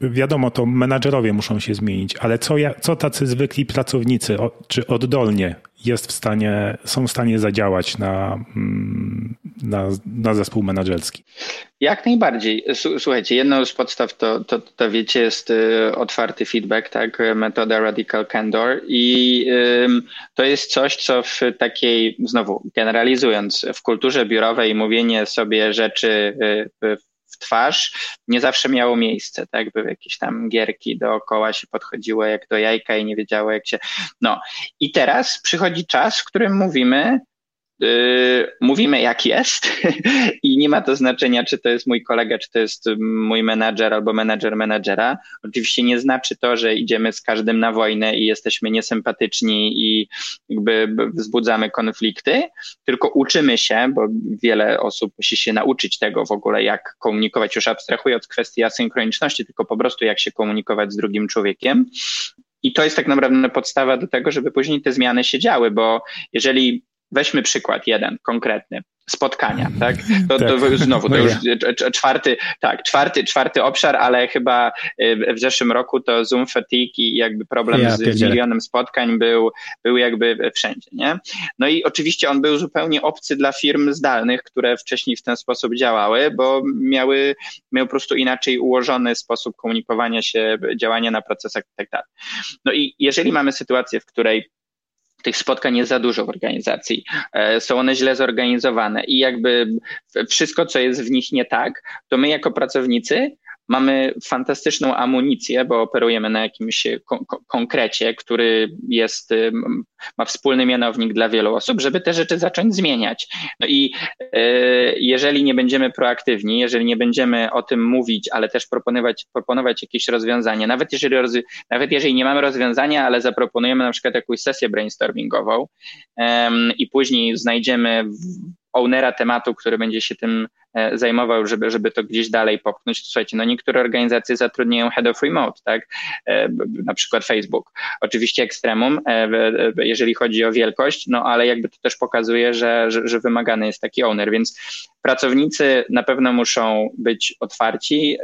[0.00, 4.36] wiadomo, to menadżerowie muszą się zmienić, ale co, ja, co tacy zwykli pracownicy,
[4.68, 11.24] czy oddolnie jest w stanie, są w stanie zadziałać na, mm, na, na zespół menedżerski?
[11.80, 12.64] Jak najbardziej.
[12.98, 18.26] Słuchajcie, jedną z podstaw to, to, to wiecie, jest y, otwarty feedback, tak, metoda Radical
[18.26, 19.46] Candor i
[20.34, 26.36] to jest coś, co w takiej, znowu generalizując, w kulturze biurowej mówienie sobie rzeczy
[26.84, 26.96] y,
[27.42, 27.92] twarz,
[28.28, 29.72] nie zawsze miało miejsce, tak?
[29.72, 33.78] Były jakieś tam gierki dookoła się podchodziło jak do jajka i nie wiedziało jak się.
[34.20, 34.40] No
[34.80, 37.20] i teraz przychodzi czas, w którym mówimy,
[38.60, 39.66] mówimy jak jest
[40.42, 43.94] i nie ma to znaczenia, czy to jest mój kolega, czy to jest mój menadżer
[43.94, 45.18] albo menadżer menadżera.
[45.42, 50.08] Oczywiście nie znaczy to, że idziemy z każdym na wojnę i jesteśmy niesympatyczni i
[50.48, 52.42] jakby wzbudzamy konflikty,
[52.84, 54.06] tylko uczymy się, bo
[54.42, 59.46] wiele osób musi się nauczyć tego w ogóle, jak komunikować, już abstrahuję od kwestii asynchroniczności,
[59.46, 61.86] tylko po prostu jak się komunikować z drugim człowiekiem.
[62.62, 66.02] I to jest tak naprawdę podstawa do tego, żeby później te zmiany się działy, bo
[66.32, 69.96] jeżeli weźmy przykład jeden konkretny spotkania, tak?
[70.28, 70.48] To, tak.
[70.48, 71.32] to znowu, to no już
[71.92, 77.16] czwarty, tak, czwarty, czwarty obszar, ale chyba y, w zeszłym roku to Zoom fatigue i
[77.16, 79.50] jakby problem ja, z milionem spotkań był,
[79.84, 81.18] był jakby wszędzie, nie?
[81.58, 85.74] No i oczywiście on był zupełnie obcy dla firm zdalnych, które wcześniej w ten sposób
[85.74, 87.34] działały, bo miały,
[87.72, 92.06] miał po prostu inaczej ułożony sposób komunikowania się, działania na procesach i tak dalej.
[92.64, 94.50] No i jeżeli mamy sytuację, w której
[95.22, 99.66] tych spotkań jest za dużo w organizacji, e, są one źle zorganizowane i jakby
[100.28, 103.36] wszystko, co jest w nich nie tak, to my jako pracownicy
[103.72, 109.30] Mamy fantastyczną amunicję, bo operujemy na jakimś kon konkrecie, który jest,
[110.18, 113.28] ma wspólny mianownik dla wielu osób, żeby te rzeczy zacząć zmieniać.
[113.60, 114.40] No i e,
[114.98, 120.08] jeżeli nie będziemy proaktywni, jeżeli nie będziemy o tym mówić, ale też proponować, proponować jakieś
[120.08, 121.16] rozwiązanie, nawet jeżeli,
[121.70, 125.66] nawet jeżeli nie mamy rozwiązania, ale zaproponujemy na przykład jakąś sesję brainstormingową
[126.78, 128.04] i później znajdziemy
[128.72, 133.00] ownera tematu, który będzie się tym e, zajmował, żeby, żeby to gdzieś dalej popchnąć.
[133.00, 135.88] To słuchajcie, no niektóre organizacje zatrudniają head of remote, tak?
[136.26, 136.48] E,
[136.84, 137.72] na przykład Facebook.
[138.00, 139.28] Oczywiście ekstremum, e,
[139.76, 143.80] jeżeli chodzi o wielkość, no ale jakby to też pokazuje, że, że, że wymagany jest
[143.80, 144.60] taki owner, więc
[145.02, 148.18] pracownicy na pewno muszą być otwarci,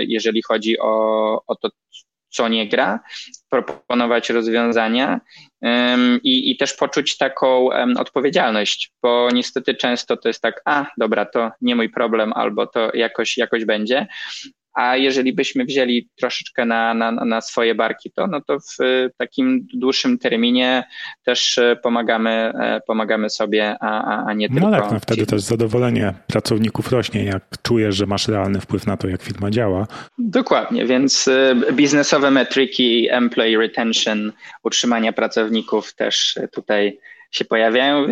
[0.00, 1.70] jeżeli chodzi o, o to,
[2.28, 3.00] co nie gra,
[3.48, 5.20] proponować rozwiązania
[6.22, 7.68] i, i też poczuć taką
[7.98, 12.90] odpowiedzialność, bo niestety często to jest tak, a dobra, to nie mój problem, albo to
[12.94, 14.06] jakoś, jakoś będzie,
[14.74, 18.76] a jeżeli byśmy wzięli troszeczkę na, na, na swoje barki, to, no to w
[19.16, 20.84] takim dłuższym terminie
[21.24, 24.70] też e, pomagamy, e, pomagamy sobie, a, a nie no tylko.
[24.70, 28.96] No tak, no wtedy też zadowolenie pracowników rośnie, jak czujesz, że masz realny wpływ na
[28.96, 29.86] to, jak firma działa.
[30.18, 31.28] Dokładnie, więc
[31.72, 36.98] biznesowe metryki, employee retention, utrzymania pracowników też tutaj
[37.30, 38.06] się pojawiają,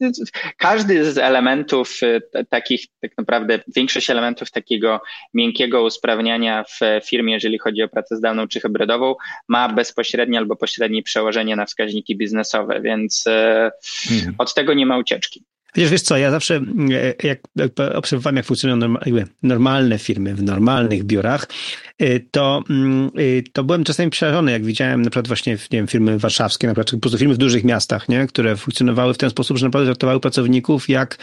[0.00, 2.00] więc każdy z elementów
[2.32, 5.00] e, takich, tak naprawdę większość elementów takiego
[5.34, 9.14] miękkiego usprawniania w firmie, jeżeli chodzi o pracę zdalną czy hybrydową,
[9.48, 13.70] ma bezpośrednie albo pośrednie przełożenie na wskaźniki biznesowe, więc e,
[14.12, 14.34] mhm.
[14.38, 15.44] od tego nie ma ucieczki.
[15.74, 16.60] Chociaż wiesz co, ja zawsze
[16.90, 17.40] e, jak,
[17.94, 18.94] obserwowałem, jak funkcjonują
[19.42, 21.48] normalne firmy w normalnych biurach,
[21.98, 25.86] e, to, mm, e, to byłem czasami przerażony, jak widziałem na przykład właśnie nie wiem,
[25.86, 28.26] firmy warszawskie, na przykład po prostu firmy w dużych miastach, nie?
[28.26, 31.18] które funkcjonowały w ten sposób, że naprawdę traktowały pracowników jak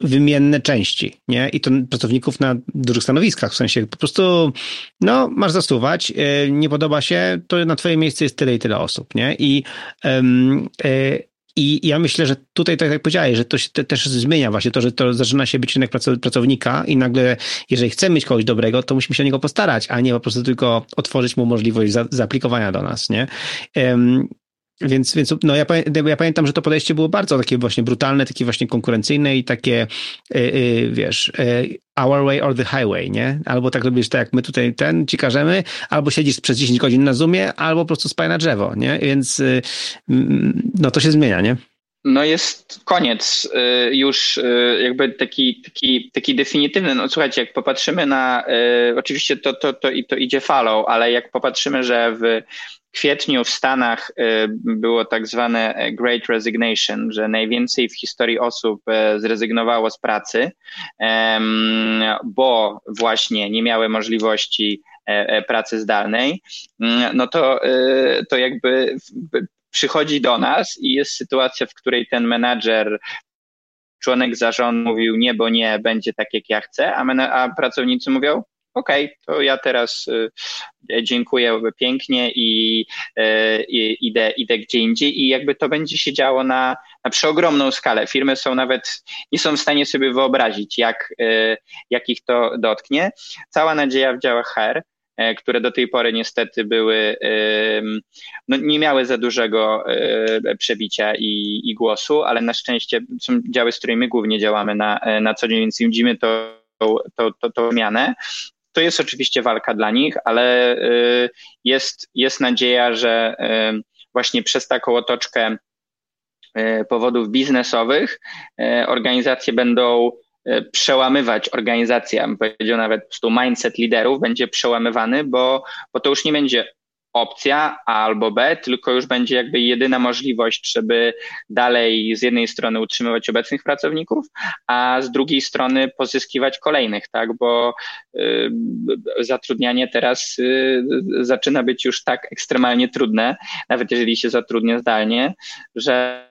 [0.00, 1.48] wymienne części, nie?
[1.48, 4.52] I to pracowników na dużych stanowiskach, w sensie po prostu,
[5.00, 6.12] no, masz zasuwać,
[6.50, 9.36] nie podoba się, to na twoje miejsce jest tyle i tyle osób, nie?
[9.38, 9.62] I
[11.56, 14.70] I ja myślę, że tutaj, tak jak powiedziałeś, że to się te, też zmienia właśnie
[14.70, 15.90] to, że to zaczyna się być rynek
[16.20, 17.36] pracownika i nagle,
[17.70, 20.42] jeżeli chcemy mieć kogoś dobrego, to musimy się o niego postarać, a nie po prostu
[20.42, 23.26] tylko otworzyć mu możliwość za, zaaplikowania do nas, nie?
[23.76, 24.28] Um,
[24.80, 25.66] więc, więc no ja,
[26.06, 29.86] ja, pamiętam, że to podejście było bardzo takie właśnie brutalne, takie właśnie konkurencyjne i takie,
[30.34, 33.40] yy, yy, wiesz, yy, our way or the highway, nie?
[33.46, 37.04] Albo tak robisz tak, jak my tutaj ten ci każemy, albo siedzisz przez 10 godzin
[37.04, 38.98] na Zoomie, albo po prostu spaj na drzewo, nie?
[39.02, 39.62] Więc y,
[40.08, 41.56] mm, no to się zmienia, nie?
[42.04, 43.48] No jest koniec
[43.90, 46.94] y, już y, jakby taki, taki, taki definitywny.
[46.94, 48.44] No słuchajcie, jak popatrzymy na,
[48.96, 52.42] oczywiście to, to, to, to idzie falą, ale jak popatrzymy, że w
[52.92, 54.12] kwietniu w Stanach
[54.64, 58.82] było tak zwane Great Resignation, że najwięcej w historii osób
[59.16, 60.50] zrezygnowało z pracy,
[62.24, 66.42] bo właśnie nie miały możliwości e, e, pracy zdalnej,
[66.80, 68.96] mm, no to, e, to jakby
[69.70, 72.98] przychodzi do nas i jest sytuacja, w której ten menadżer
[74.02, 78.42] członek zarządu mówił nie, bo nie, będzie tak jak ja chcę, a, a pracownicy mówią
[78.74, 80.30] okej, okay, to ja teraz y,
[81.02, 82.86] dziękuję pięknie i,
[83.18, 87.70] y, i, idę, idę gdzie indziej i jakby to będzie się działo na, na przeogromną
[87.70, 88.06] skalę.
[88.06, 91.56] Firmy są nawet, nie są w stanie sobie wyobrazić, jak, y,
[91.90, 93.10] jak ich to dotknie.
[93.48, 94.82] Cała nadzieja w działach HR,
[95.38, 97.16] które do tej pory niestety były,
[98.48, 99.84] no nie miały za dużego
[100.58, 105.00] przebicia i, i głosu, ale na szczęście są działy, z którymi my głównie działamy na,
[105.20, 106.60] na co dzień, więc widzimy to,
[107.16, 108.14] to, to, to zmianę.
[108.72, 111.30] To jest oczywiście walka dla nich, ale y,
[111.64, 113.36] jest, jest nadzieja, że
[113.78, 115.56] y, właśnie przez taką otoczkę
[116.58, 118.20] y, powodów biznesowych
[118.86, 120.10] organizacje będą
[120.72, 126.24] przełamywać organizację, bym powiedział nawet po prostu mindset liderów będzie przełamywany, bo, bo to już
[126.24, 126.72] nie będzie
[127.12, 131.14] opcja A albo B, tylko już będzie jakby jedyna możliwość, żeby
[131.50, 134.26] dalej z jednej strony utrzymywać obecnych pracowników,
[134.66, 137.74] a z drugiej strony pozyskiwać kolejnych, tak, bo
[138.16, 138.50] y,
[139.20, 140.84] zatrudnianie teraz y,
[141.20, 143.36] zaczyna być już tak ekstremalnie trudne,
[143.68, 145.34] nawet jeżeli się zatrudnia zdalnie,
[145.74, 146.26] że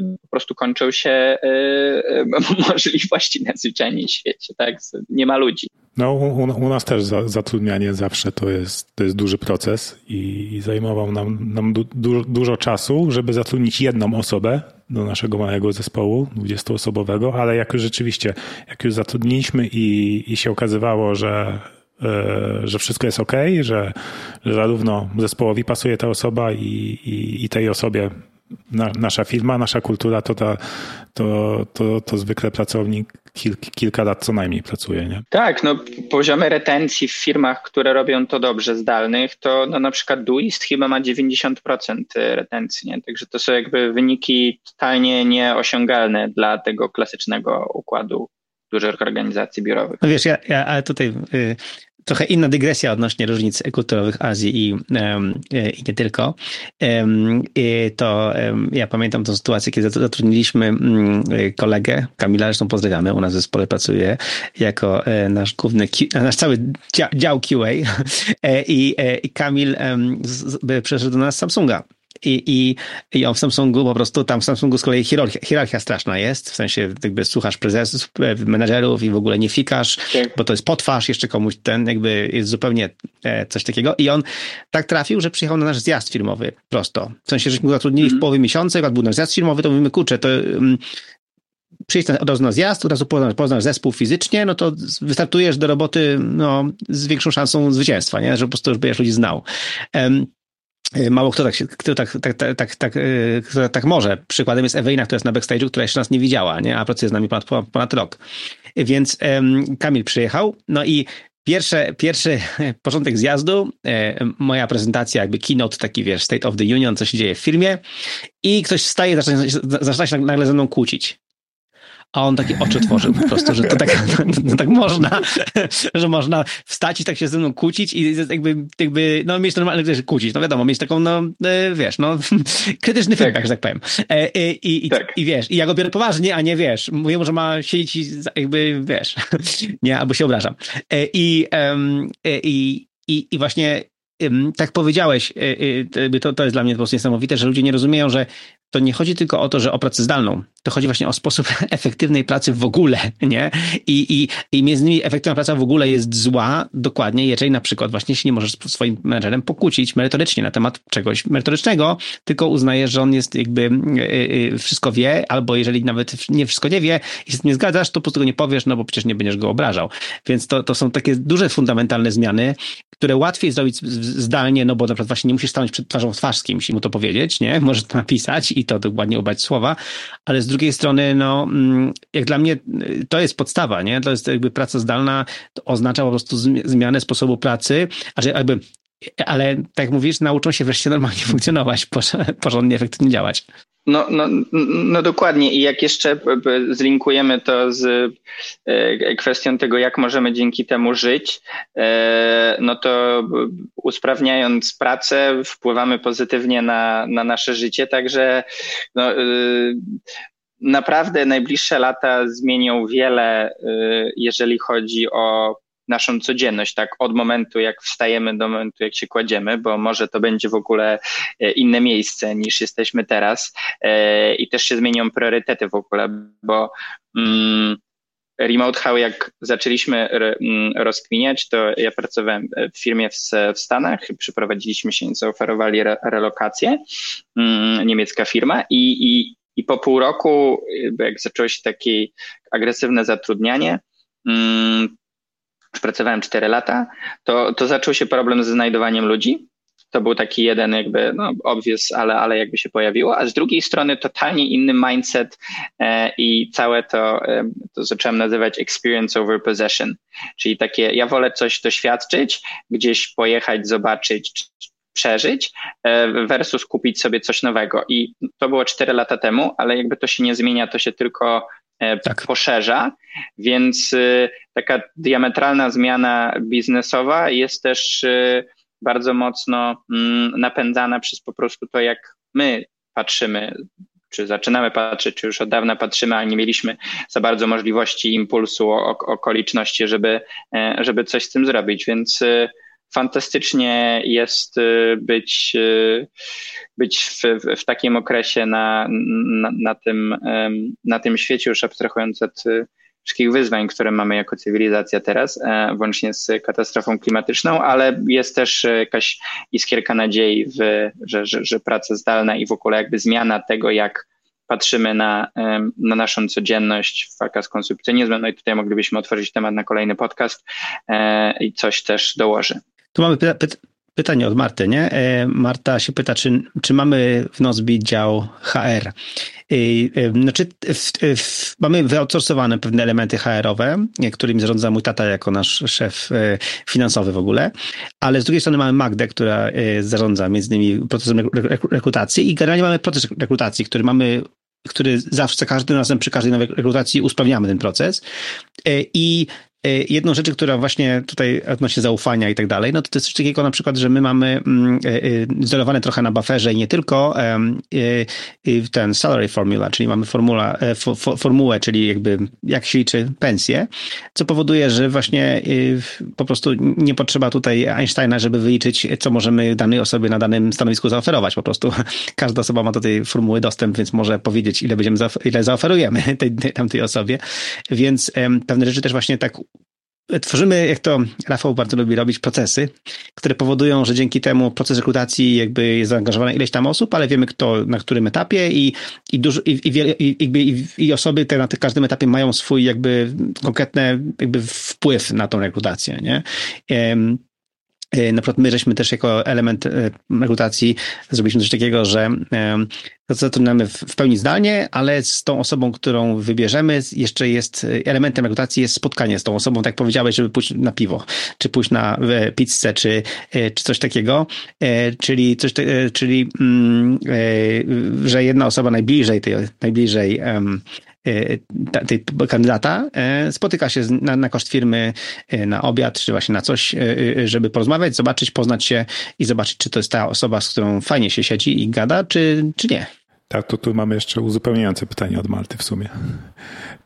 [0.00, 2.26] y, po prostu kończą się y, y,
[2.68, 4.74] możliwości na zwyczajnie świecie, tak,
[5.08, 5.66] nie ma ludzi.
[5.96, 10.48] No, u, u nas też za, zatrudnianie zawsze to jest, to jest duży proces i,
[10.52, 15.72] i zajmował nam, nam du, du, dużo czasu, żeby zatrudnić jedną osobę do naszego małego
[15.72, 18.34] zespołu, 20-osobowego, ale jak już rzeczywiście,
[18.68, 21.58] jak już zatrudniliśmy i, i się okazywało, że,
[22.02, 23.92] e, że wszystko jest ok, że,
[24.44, 28.10] że zarówno zespołowi pasuje ta osoba i, i, i tej osobie
[28.72, 30.56] na, nasza firma, nasza kultura, to, ta,
[31.14, 35.06] to, to, to zwykle pracownik kil, kilka lat co najmniej pracuje.
[35.06, 35.22] Nie?
[35.30, 35.78] Tak, no
[36.10, 40.88] poziomy retencji w firmach, które robią to dobrze zdalnych, to no, na przykład Duist chyba
[40.88, 41.54] ma 90%
[42.14, 43.02] retencji, nie?
[43.02, 48.28] także to są jakby wyniki totalnie nieosiągalne dla tego klasycznego układu
[48.72, 49.98] dużych organizacji biurowych.
[50.02, 51.56] No wiesz, ja, ja ale tutaj y,
[52.04, 54.74] trochę inna dygresja odnośnie różnic kulturowych Azji i,
[55.76, 56.34] i nie tylko.
[57.96, 58.34] To
[58.72, 61.24] ja pamiętam tą sytuację, kiedy zatrudniliśmy mm,
[61.56, 64.16] kolegę, Kamila, zresztą pozdrawiamy, u nas w zespole pracuje
[64.58, 66.58] jako e, nasz główny, nasz cały
[67.14, 67.68] dział QA
[68.42, 69.76] e, i, e, i Kamil
[70.82, 71.82] przeszedł do nas z Samsunga
[72.26, 72.76] i, i,
[73.18, 76.50] i on w Samsungu po prostu, tam w Samsungu z kolei hierarchia, hierarchia straszna jest,
[76.50, 80.30] w sensie jakby słuchasz prezesów, e, menedżerów i w ogóle nie fikasz, tak.
[80.36, 82.90] bo to jest potwarz, jeszcze komuś ten jakby jest zupełnie
[83.24, 84.22] e, coś takiego i on
[84.70, 87.10] tak trafił, że przyjechał na nasz zjazd firmowy prosto.
[87.24, 88.18] W sensie, żeśmy go zatrudnili mm.
[88.18, 90.78] w połowie miesiąca, jak był nasz zjazd firmowy, to mówimy, kurczę, to um,
[91.86, 95.66] przyjść od razu na zjazd, od razu poznasz, poznasz zespół fizycznie, no to wystartujesz do
[95.66, 98.36] roboty no, z większą szansą zwycięstwa, nie?
[98.36, 99.42] że po prostu już będziesz ludzi znał.
[99.94, 100.26] Um,
[101.10, 104.24] mało kto tak, kto tak, tak, tak, tak, tak, y, kto tak może.
[104.28, 106.78] Przykładem jest Ewelina, która jest na backstage'u, która jeszcze nas nie widziała, nie?
[106.78, 108.18] a pracuje z nami ponad, ponad rok.
[108.76, 111.06] Więc um, Kamil przyjechał, no i
[111.46, 112.40] Pierwsze, pierwszy
[112.82, 117.18] początek zjazdu, e, moja prezentacja, jakby keynote, taki wiesz, State of the Union, co się
[117.18, 117.78] dzieje w firmie
[118.42, 119.42] i ktoś wstaje zaczyna,
[119.80, 121.18] zaczyna się nagle ze mną kłócić.
[122.14, 124.06] A on takie oczy tworzył po prostu, że to tak,
[124.44, 125.20] no, tak można,
[125.94, 130.02] że można wstać i tak się ze mną kłócić i jakby, jakby no mieć normalne
[130.02, 132.18] kłócić, no wiadomo, mieć taką, no e, wiesz, no
[132.82, 133.44] krytyczny feedback, tak.
[133.44, 133.80] że tak powiem.
[134.08, 135.12] E, I, i, tak.
[135.16, 137.96] i wiesz, i ja go biorę poważnie, a nie wiesz, mówię mu, że ma siedzieć
[137.96, 139.14] i jakby, wiesz,
[139.82, 140.54] nie, albo się obrażam.
[140.92, 141.46] E, I,
[142.44, 143.84] i, i, i właśnie
[144.56, 145.32] tak powiedziałeś,
[146.20, 148.26] to, to jest dla mnie po prostu niesamowite, że ludzie nie rozumieją, że
[148.74, 150.42] to nie chodzi tylko o to, że o pracę zdalną.
[150.62, 153.50] To chodzi właśnie o sposób efektywnej pracy w ogóle, nie?
[153.86, 157.90] I, i, i między innymi efektywna praca w ogóle jest zła dokładnie, jeżeli na przykład
[157.90, 163.02] właśnie się nie możesz swoim menedżerem pokłócić merytorycznie na temat czegoś merytorycznego, tylko uznajesz, że
[163.02, 163.70] on jest jakby
[164.50, 168.00] yy, wszystko wie, albo jeżeli nawet nie wszystko nie wie i się nie zgadzasz, to
[168.00, 169.90] po prostu go nie powiesz, no bo przecież nie będziesz go obrażał.
[170.26, 172.54] Więc to, to są takie duże, fundamentalne zmiany,
[172.90, 176.16] które łatwiej zrobić zdalnie, no bo na przykład właśnie nie musisz stanąć przed twarzą w
[176.32, 177.60] z kimś i mu to powiedzieć, nie?
[177.60, 179.76] Możesz to napisać i to dokładnie ubrać słowa,
[180.24, 182.56] ale z drugiej strony, no, mm, jak dla mnie
[183.08, 184.00] to jest podstawa, nie?
[184.00, 185.24] To jest jakby praca zdalna,
[185.64, 188.60] oznacza po prostu zmianę sposobu pracy, a że jakby
[189.26, 191.86] ale tak jak mówisz, nauczą się wreszcie normalnie funkcjonować,
[192.40, 193.46] porządnie, efektywnie działać.
[193.86, 194.28] No, no,
[194.84, 195.52] no dokładnie.
[195.52, 196.20] I jak jeszcze
[196.70, 198.12] zlinkujemy to z
[198.66, 201.40] e, kwestią tego, jak możemy dzięki temu żyć,
[201.76, 203.22] e, no to
[203.76, 208.44] usprawniając pracę, wpływamy pozytywnie na, na nasze życie, także
[208.94, 209.16] no, e,
[210.60, 213.54] naprawdę najbliższe lata zmienią wiele,
[214.16, 215.56] jeżeli chodzi o
[215.88, 220.20] naszą codzienność, tak od momentu jak wstajemy do momentu jak się kładziemy, bo może to
[220.20, 220.98] będzie w ogóle
[221.40, 226.08] e, inne miejsce niż jesteśmy teraz e, i też się zmienią priorytety w ogóle,
[226.42, 226.72] bo
[227.16, 227.76] mm,
[228.38, 235.06] Remote How, jak zaczęliśmy mm, rozkminiać, to ja pracowałem w firmie w, Stanach, przyprowadziliśmy się
[235.14, 236.78] zaoferowali re, relokację,
[237.36, 240.64] mm, niemiecka firma i, i, i po pół roku,
[240.98, 242.06] jak zaczęło się takie
[242.50, 243.78] agresywne zatrudnianie,
[245.76, 246.86] mm, pracowałem 4 lata,
[247.24, 249.48] to, to zaczął się problem ze znajdowaniem ludzi.
[249.90, 253.62] To był taki jeden jakby, no obvious, ale, ale jakby się pojawiło, a z drugiej
[253.62, 255.38] strony totalnie inny mindset
[255.78, 259.94] e, i całe to, e, to zacząłem nazywać experience over possession,
[260.36, 264.48] czyli takie, ja wolę coś doświadczyć, gdzieś pojechać, zobaczyć,
[264.94, 265.52] przeżyć
[265.82, 267.84] e, versus kupić sobie coś nowego.
[267.88, 271.48] I to było 4 lata temu, ale jakby to się nie zmienia, to się tylko
[272.04, 272.26] tak.
[272.26, 272.92] poszerza,
[273.38, 278.44] więc e, taka diametralna zmiana biznesowa jest też e,
[278.82, 282.64] bardzo mocno mm, napędzana przez po prostu to, jak my
[282.94, 283.54] patrzymy,
[284.10, 286.76] czy zaczynamy patrzeć, czy już od dawna patrzymy, ale nie mieliśmy
[287.08, 288.70] za bardzo możliwości impulsu,
[289.06, 290.20] okoliczności, żeby,
[290.78, 292.20] żeby coś z tym zrobić, więc
[292.94, 296.06] fantastycznie jest y, być, y,
[296.78, 297.22] być w,
[297.60, 300.16] w takim okresie na, na, na, tym,
[300.84, 302.66] na tym świecie, już abstrahując od y,
[303.04, 308.66] wszystkich wyzwań, które mamy jako cywilizacja teraz, e, włącznie z katastrofą klimatyczną, ale jest też
[308.78, 309.18] jakaś
[309.52, 310.58] iskierka nadziei, w,
[311.06, 314.06] że, że, że praca zdalna i w ogóle jakby zmiana tego, jak
[314.46, 315.28] patrzymy na,
[315.78, 320.44] na naszą codzienność, walka z konsumpcjonizmem, no i tutaj moglibyśmy otworzyć temat na kolejny podcast
[320.88, 322.60] e, i coś też dołoży.
[322.94, 323.46] Tu mamy py py
[323.94, 324.90] pytanie od Marty, nie?
[324.90, 328.92] E, Marta się pyta, czy, czy mamy w Nozbi dział HR?
[329.50, 335.62] E, znaczy, w, w, mamy wyoutsourcowane pewne elementy HR-owe, którymi zarządza mój tata jako nasz
[335.66, 336.38] szef e,
[336.70, 337.50] finansowy w ogóle,
[338.00, 341.30] ale z drugiej strony mamy Magdę, która zarządza między innymi procesem
[341.70, 344.22] rekrutacji i generalnie mamy proces rekrutacji, który mamy
[344.68, 348.02] który zawsze, za każdym razem przy każdej nowej rekrutacji usprawniamy ten proces.
[348.94, 349.26] I
[349.88, 353.14] jedną rzeczy, która właśnie tutaj odnośnie zaufania i tak dalej, no to to jest coś
[353.14, 354.80] takiego na przykład, że my mamy mm,
[355.40, 357.14] izolowane trochę na bufferze i nie tylko
[358.72, 360.74] ten salary formula, czyli mamy formula, e,
[361.16, 363.66] formułę, czyli jakby jak się liczy pensję,
[364.14, 365.42] co powoduje, że właśnie
[366.16, 370.88] po prostu nie potrzeba tutaj Einsteina, żeby wyliczyć, co możemy danej osobie na danym stanowisku
[370.88, 371.34] zaoferować.
[371.34, 371.72] Po prostu
[372.16, 376.34] każda osoba ma do tej formuły dostęp, więc może powiedzieć, ile będziemy, ile zaoferujemy tej,
[376.54, 377.18] tamtej osobie.
[377.70, 378.12] Więc
[378.46, 379.38] pewne rzeczy też właśnie tak
[380.22, 380.98] Tworzymy, jak to
[381.28, 382.68] Rafał bardzo lubi robić, procesy,
[383.14, 387.26] które powodują, że dzięki temu proces rekrutacji jakby jest zaangażowane ileś tam osób, ale wiemy
[387.26, 388.74] kto na którym etapie i,
[389.12, 394.42] i, dużo, i, i, i, osoby te na każdym etapie mają swój jakby konkretny jakby
[394.42, 396.22] wpływ na tą rekrutację, nie?
[397.94, 399.90] E, na przykład my żeśmy też jako element e,
[400.20, 400.76] rekrutacji
[401.10, 402.10] zrobiliśmy coś takiego, że
[403.06, 408.60] to zatrudniamy w pełni zdalnie, ale z tą osobą, którą wybierzemy, jeszcze jest elementem rekrutacji
[408.60, 411.04] jest spotkanie z tą osobą, tak jak powiedziałeś, żeby pójść na piwo,
[411.38, 411.98] czy pójść na
[412.36, 414.26] pizzę, czy, e, czy coś takiego,
[415.00, 415.52] czyli coś,
[415.92, 416.98] czyli, mm,
[418.04, 420.40] że jedna osoba najbliżej tej, najbliżej E,
[421.86, 424.92] tej kandydata e, spotyka się na, na koszt firmy
[425.28, 426.74] e, na obiad, czy właśnie na coś,
[427.24, 428.84] żeby porozmawiać, zobaczyć, poznać się
[429.18, 432.52] i zobaczyć, czy to jest ta osoba, z którą fajnie się siedzi i gada, czy,
[432.56, 432.86] czy nie.
[433.28, 435.88] Tak, to tu mamy jeszcze uzupełniające pytanie od Malty w sumie.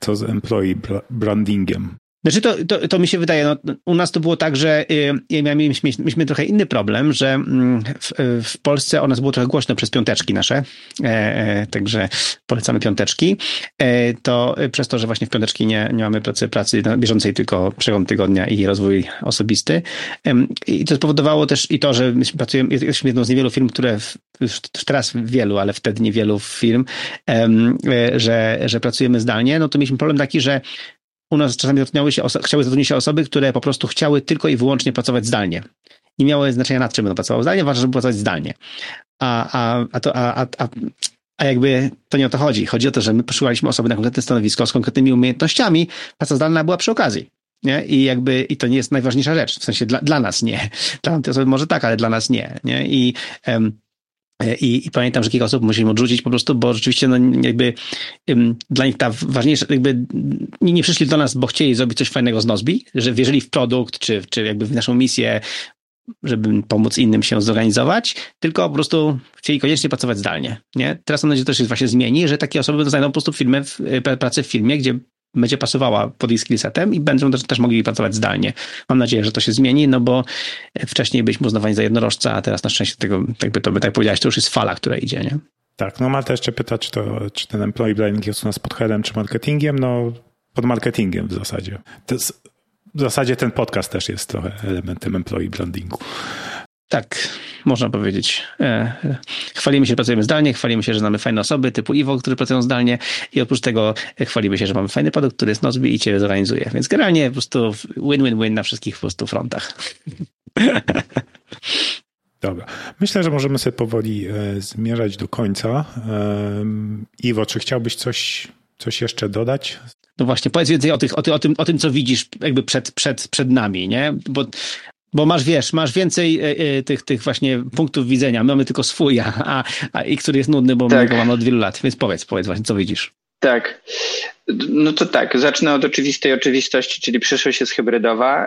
[0.00, 0.76] Co z employee
[1.10, 1.96] brandingiem?
[2.30, 5.42] Znaczy to, to, to mi się wydaje, no, u nas to było tak, że y,
[5.56, 8.12] mieliśmy, mieliśmy trochę inny problem, że mm, w,
[8.44, 10.62] w, Polsce o nas było trochę głośno przez piąteczki nasze,
[11.04, 12.08] e, e, także
[12.46, 13.36] polecamy piąteczki.
[13.78, 17.72] E, to przez to, że właśnie w piąteczki nie, nie mamy pracy, pracy bieżącej, tylko
[17.78, 19.82] przegląd tygodnia i rozwój osobisty.
[20.66, 23.98] I to spowodowało też i to, że my pracujemy, jesteśmy jedną z niewielu firm, które
[23.98, 26.84] w, już teraz wielu, ale wtedy niewielu firm,
[27.30, 27.48] e,
[28.16, 30.60] że, że pracujemy zdalnie, no to mieliśmy problem taki, że
[31.30, 34.56] u nas czasami zatrudniały się, chciały zatrudnić się osoby, które po prostu chciały tylko i
[34.56, 35.62] wyłącznie pracować zdalnie.
[36.18, 38.54] Nie miały znaczenia nad czym będą pracowały zdalnie, ważne, żeby pracować zdalnie.
[39.22, 40.68] A, a, a, to, a, a,
[41.38, 42.66] a jakby to nie o to chodzi.
[42.66, 45.88] Chodzi o to, że my poszukaliśmy osoby na konkretne stanowisko z konkretnymi umiejętnościami.
[46.18, 47.28] Praca zdalna była przy okazji.
[47.62, 47.84] Nie?
[47.84, 49.60] I jakby, i to nie jest najważniejsza rzecz.
[49.60, 50.70] W sensie dla, dla nas nie.
[51.02, 52.60] Dla tej osoby może tak, ale dla nas nie.
[52.64, 52.86] nie?
[52.86, 53.14] I,
[53.46, 53.78] um,
[54.60, 57.74] i, I, pamiętam, że kilka osób musieliśmy odrzucić po prostu, bo rzeczywiście no, jakby
[58.28, 60.06] um, dla nich ta ważniejsza, jakby
[60.60, 63.50] nie, nie przyszli do nas, bo chcieli zrobić coś fajnego z Nozbi, że wierzyli w
[63.50, 65.40] produkt, czy, czy jakby w naszą misję,
[66.22, 70.60] żeby pomóc innym się zorganizować, tylko po prostu chcieli koniecznie pracować zdalnie.
[70.76, 70.98] Nie?
[71.04, 73.64] Teraz mam nadzieję, że to się właśnie zmieni, że takie osoby znajdą po prostu firmę,
[73.64, 73.80] w,
[74.18, 74.98] pracę w firmie, gdzie
[75.34, 78.52] będzie pasowała pod ich skillsetem i będą też, też mogli pracować zdalnie.
[78.88, 80.24] Mam nadzieję, że to się zmieni, no bo
[80.86, 84.20] wcześniej byliśmy uznawani za jednorożca, a teraz na szczęście tego, jakby to by tak powiedziałeś,
[84.20, 85.38] to już jest fala, która idzie, nie?
[85.76, 88.74] Tak, no Marta jeszcze pyta, czy, to, czy ten employee branding jest u nas pod
[88.74, 90.12] headem, czy marketingiem, no
[90.54, 91.78] pod marketingiem w zasadzie.
[92.10, 92.42] Jest,
[92.94, 95.98] w zasadzie ten podcast też jest trochę elementem employee brandingu.
[96.88, 97.28] Tak,
[97.64, 98.42] można powiedzieć.
[98.60, 98.92] E,
[99.54, 102.62] chwalimy się, że pracujemy zdalnie, chwalimy się, że znamy fajne osoby typu Iwo, które pracują
[102.62, 102.98] zdalnie
[103.32, 106.70] i oprócz tego chwalimy się, że mamy fajny produkt, który jest Nozbi i cię zorganizuje.
[106.74, 109.72] Więc generalnie po prostu win-win-win na wszystkich po prostu frontach.
[112.40, 112.66] Dobra.
[113.00, 115.84] Myślę, że możemy sobie powoli e, zmierzać do końca.
[116.08, 116.64] E,
[117.22, 119.78] Iwo, czy chciałbyś coś, coś jeszcze dodać?
[120.18, 122.62] No właśnie, powiedz więcej o, tych, o, ty, o, tym, o tym, co widzisz jakby
[122.62, 124.14] przed, przed, przed nami, nie?
[124.28, 124.44] Bo
[125.12, 128.44] bo masz, wiesz, masz więcej y, y, tych, tych właśnie punktów widzenia.
[128.44, 130.98] My mamy tylko swój, a, a i który jest nudny, bo tak.
[130.98, 131.80] my go mamy od wielu lat.
[131.82, 133.12] Więc powiedz, powiedz właśnie, co widzisz.
[133.40, 133.82] Tak.
[134.68, 138.46] No to tak, zacznę od oczywistej oczywistości, czyli przyszłość jest hybrydowa.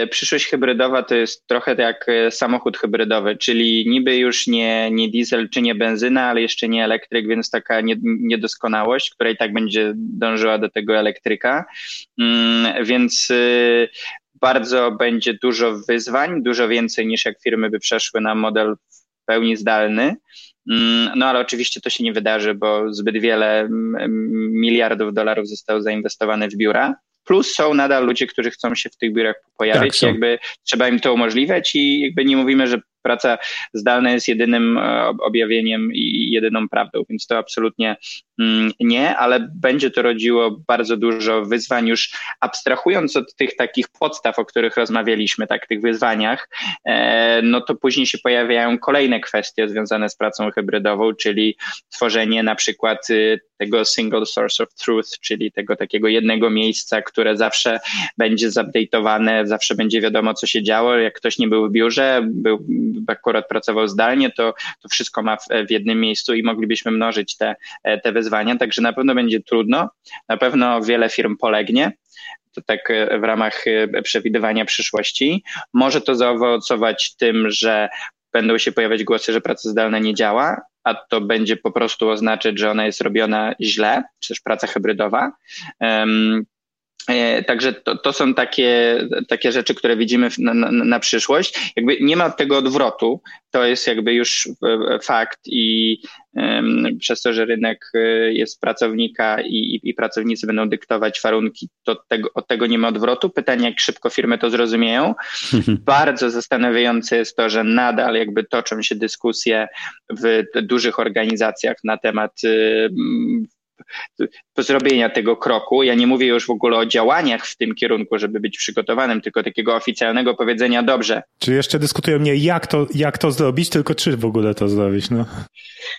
[0.00, 5.48] Yy, przyszłość hybrydowa to jest trochę jak samochód hybrydowy, czyli niby już nie, nie diesel
[5.48, 10.58] czy nie benzyna, ale jeszcze nie elektryk, więc taka niedoskonałość, która i tak będzie dążyła
[10.58, 11.64] do tego elektryka.
[12.18, 12.26] Yy,
[12.84, 13.32] więc
[14.40, 19.56] bardzo będzie dużo wyzwań, dużo więcej niż jak firmy by przeszły na model w pełni
[19.56, 20.16] zdalny.
[20.70, 23.68] Mm, no ale oczywiście to się nie wydarzy, bo zbyt wiele
[24.50, 26.94] miliardów dolarów zostało zainwestowane w biura.
[27.24, 31.00] Plus są nadal ludzie, którzy chcą się w tych biurach pojawić, tak, jakby trzeba im
[31.00, 33.38] to umożliwiać i jakby nie mówimy, że praca
[33.72, 37.96] zdalna jest jedynym e, objawieniem i jedyną prawdą, więc to absolutnie
[38.40, 44.38] mm, nie, ale będzie to rodziło bardzo dużo wyzwań, już abstrahując od tych takich podstaw,
[44.38, 46.48] o których rozmawialiśmy, tak, tych wyzwaniach,
[46.84, 51.56] e, no to później się pojawiają kolejne kwestie związane z pracą hybrydową, czyli
[51.88, 57.36] tworzenie na przykład y, tego single source of truth, czyli tego takiego jednego miejsca, które
[57.36, 57.80] zawsze
[58.18, 60.96] będzie zupdate'owane, zawsze będzie wiadomo, co się działo.
[60.96, 62.66] Jak ktoś nie był w biurze, był
[63.06, 67.56] akurat pracował zdalnie, to, to wszystko ma w, w jednym miejscu i moglibyśmy mnożyć te,
[68.02, 68.56] te wyzwania.
[68.56, 69.90] Także na pewno będzie trudno,
[70.28, 71.92] na pewno wiele firm polegnie
[72.52, 72.88] to tak
[73.20, 73.64] w ramach
[74.02, 75.44] przewidywania przyszłości.
[75.72, 77.88] Może to zaowocować tym, że
[78.32, 82.58] będą się pojawiać głosy, że praca zdalna nie działa, a to będzie po prostu oznaczać,
[82.58, 85.32] że ona jest robiona źle, czy też praca hybrydowa.
[87.08, 88.98] E, także to, to są takie,
[89.28, 91.72] takie rzeczy, które widzimy na, na, na, przyszłość.
[91.76, 93.20] Jakby nie ma tego odwrotu,
[93.50, 94.48] to jest jakby już
[95.02, 95.98] fakt i
[96.34, 97.98] um, przez to, że rynek e,
[98.32, 103.30] jest pracownika i, i, pracownicy będą dyktować warunki, to tego, od tego nie ma odwrotu.
[103.30, 105.14] Pytanie, jak szybko firmy to zrozumieją.
[105.66, 109.68] Bardzo zastanawiające jest to, że nadal jakby toczą się dyskusje
[110.10, 112.32] w dużych organizacjach na temat
[114.58, 115.82] zrobienia tego kroku.
[115.82, 119.42] Ja nie mówię już w ogóle o działaniach w tym kierunku, żeby być przygotowanym, tylko
[119.42, 121.22] takiego oficjalnego powiedzenia dobrze.
[121.38, 125.10] Czy jeszcze dyskutują nie jak to, jak to zrobić, tylko czy w ogóle to zrobić,
[125.10, 125.26] no?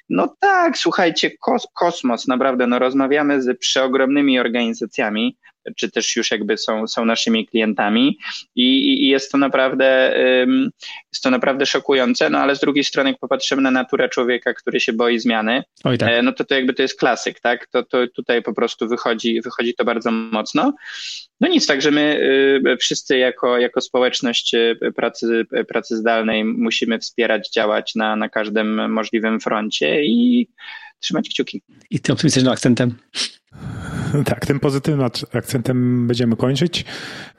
[0.10, 5.38] No tak, słuchajcie, kos kosmos, naprawdę, no rozmawiamy z przeogromnymi organizacjami,
[5.76, 8.18] czy też już jakby są, są naszymi klientami
[8.55, 10.14] i, i jest to naprawdę
[11.14, 14.80] jest to naprawdę szokujące, no ale z drugiej strony jak popatrzymy na naturę człowieka, który
[14.80, 16.01] się boi zmiany, tak.
[16.01, 17.68] E, no to to jakby to jest klasyk, tak?
[17.68, 20.74] To, to tutaj po prostu wychodzi, wychodzi to bardzo mocno.
[21.41, 22.20] No nic, także my
[22.74, 28.91] y, wszyscy jako, jako społeczność y, pracy, pracy zdalnej musimy wspierać, działać na, na każdym
[28.91, 30.47] możliwym froncie i
[30.99, 31.62] trzymać kciuki.
[31.89, 32.95] I tym optymistycznym akcentem.
[34.26, 36.86] Tak, tym pozytywnym akcentem będziemy kończyć.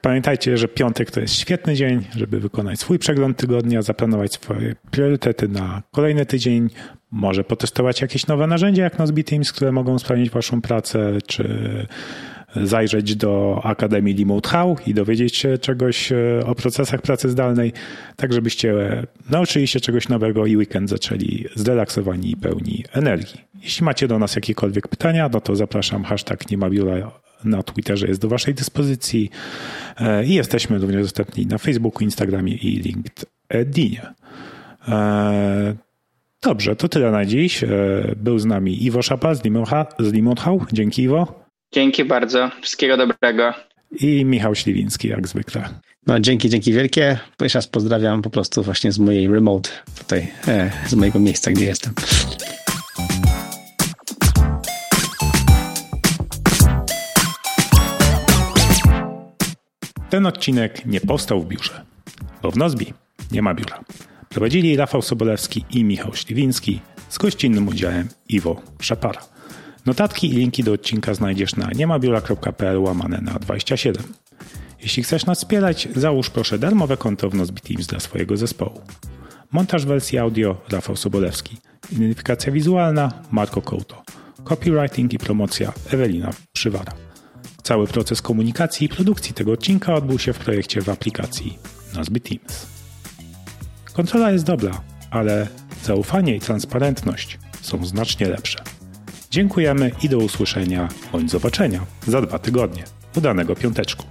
[0.00, 5.48] Pamiętajcie, że piątek to jest świetny dzień, żeby wykonać swój przegląd tygodnia, zaplanować swoje priorytety
[5.48, 6.70] na kolejny tydzień,
[7.10, 11.86] może potestować jakieś nowe narzędzia jak Nozbe Teams, które mogą sprawdzić waszą pracę, czy
[12.56, 17.72] zajrzeć do Akademii Remote How i dowiedzieć się czegoś e, o procesach pracy zdalnej,
[18.16, 18.74] tak żebyście
[19.30, 23.40] nauczyli się czegoś nowego i weekend zaczęli zrelaksowani i pełni energii.
[23.62, 27.10] Jeśli macie do nas jakiekolwiek pytania, no to zapraszam hashtag nie ma biura
[27.44, 29.30] na Twitterze jest do Waszej dyspozycji
[30.00, 34.06] e, i jesteśmy również dostępni na Facebooku, Instagramie i LinkedInie.
[34.88, 35.74] E,
[36.42, 37.64] dobrze, to tyle na dziś.
[38.16, 39.44] Był z nami Iwo Szapa z
[40.12, 40.66] Limon How.
[40.72, 41.41] Dzięki Iwo.
[41.72, 42.50] Dzięki bardzo.
[42.62, 43.54] Wszystkiego dobrego.
[44.00, 45.68] I Michał Śliwiński, jak zwykle.
[46.06, 47.18] No, dzięki, dzięki wielkie.
[47.40, 51.64] Jeszcze raz pozdrawiam po prostu właśnie z mojej remote, tutaj, e, z mojego miejsca, gdzie
[51.64, 51.94] jestem.
[60.10, 61.84] Ten odcinek nie powstał w biurze,
[62.42, 62.92] bo w Nozbi
[63.30, 63.80] nie ma biura.
[64.28, 69.20] Prowadzili Rafał Sobolewski i Michał Śliwiński z gościnnym udziałem Iwo Szapara.
[69.86, 74.02] Notatki i linki do odcinka znajdziesz na niemabiura.pl łamane na 27.
[74.82, 78.80] Jeśli chcesz nas wspierać, załóż proszę darmowe konto w Nozbe Teams dla swojego zespołu.
[79.52, 81.56] Montaż wersji audio Rafał Sobolewski.
[81.92, 84.02] Identyfikacja wizualna Marco Couto.
[84.44, 86.92] Copywriting i promocja Ewelina Przywara.
[87.62, 91.58] Cały proces komunikacji i produkcji tego odcinka odbył się w projekcie w aplikacji
[91.94, 92.66] Nozbe Teams.
[93.92, 94.80] Kontrola jest dobra,
[95.10, 95.48] ale
[95.84, 98.58] zaufanie i transparentność są znacznie lepsze.
[99.32, 102.84] Dziękujemy i do usłyszenia bądź zobaczenia za dwa tygodnie.
[103.16, 104.04] Udanego piąteczku.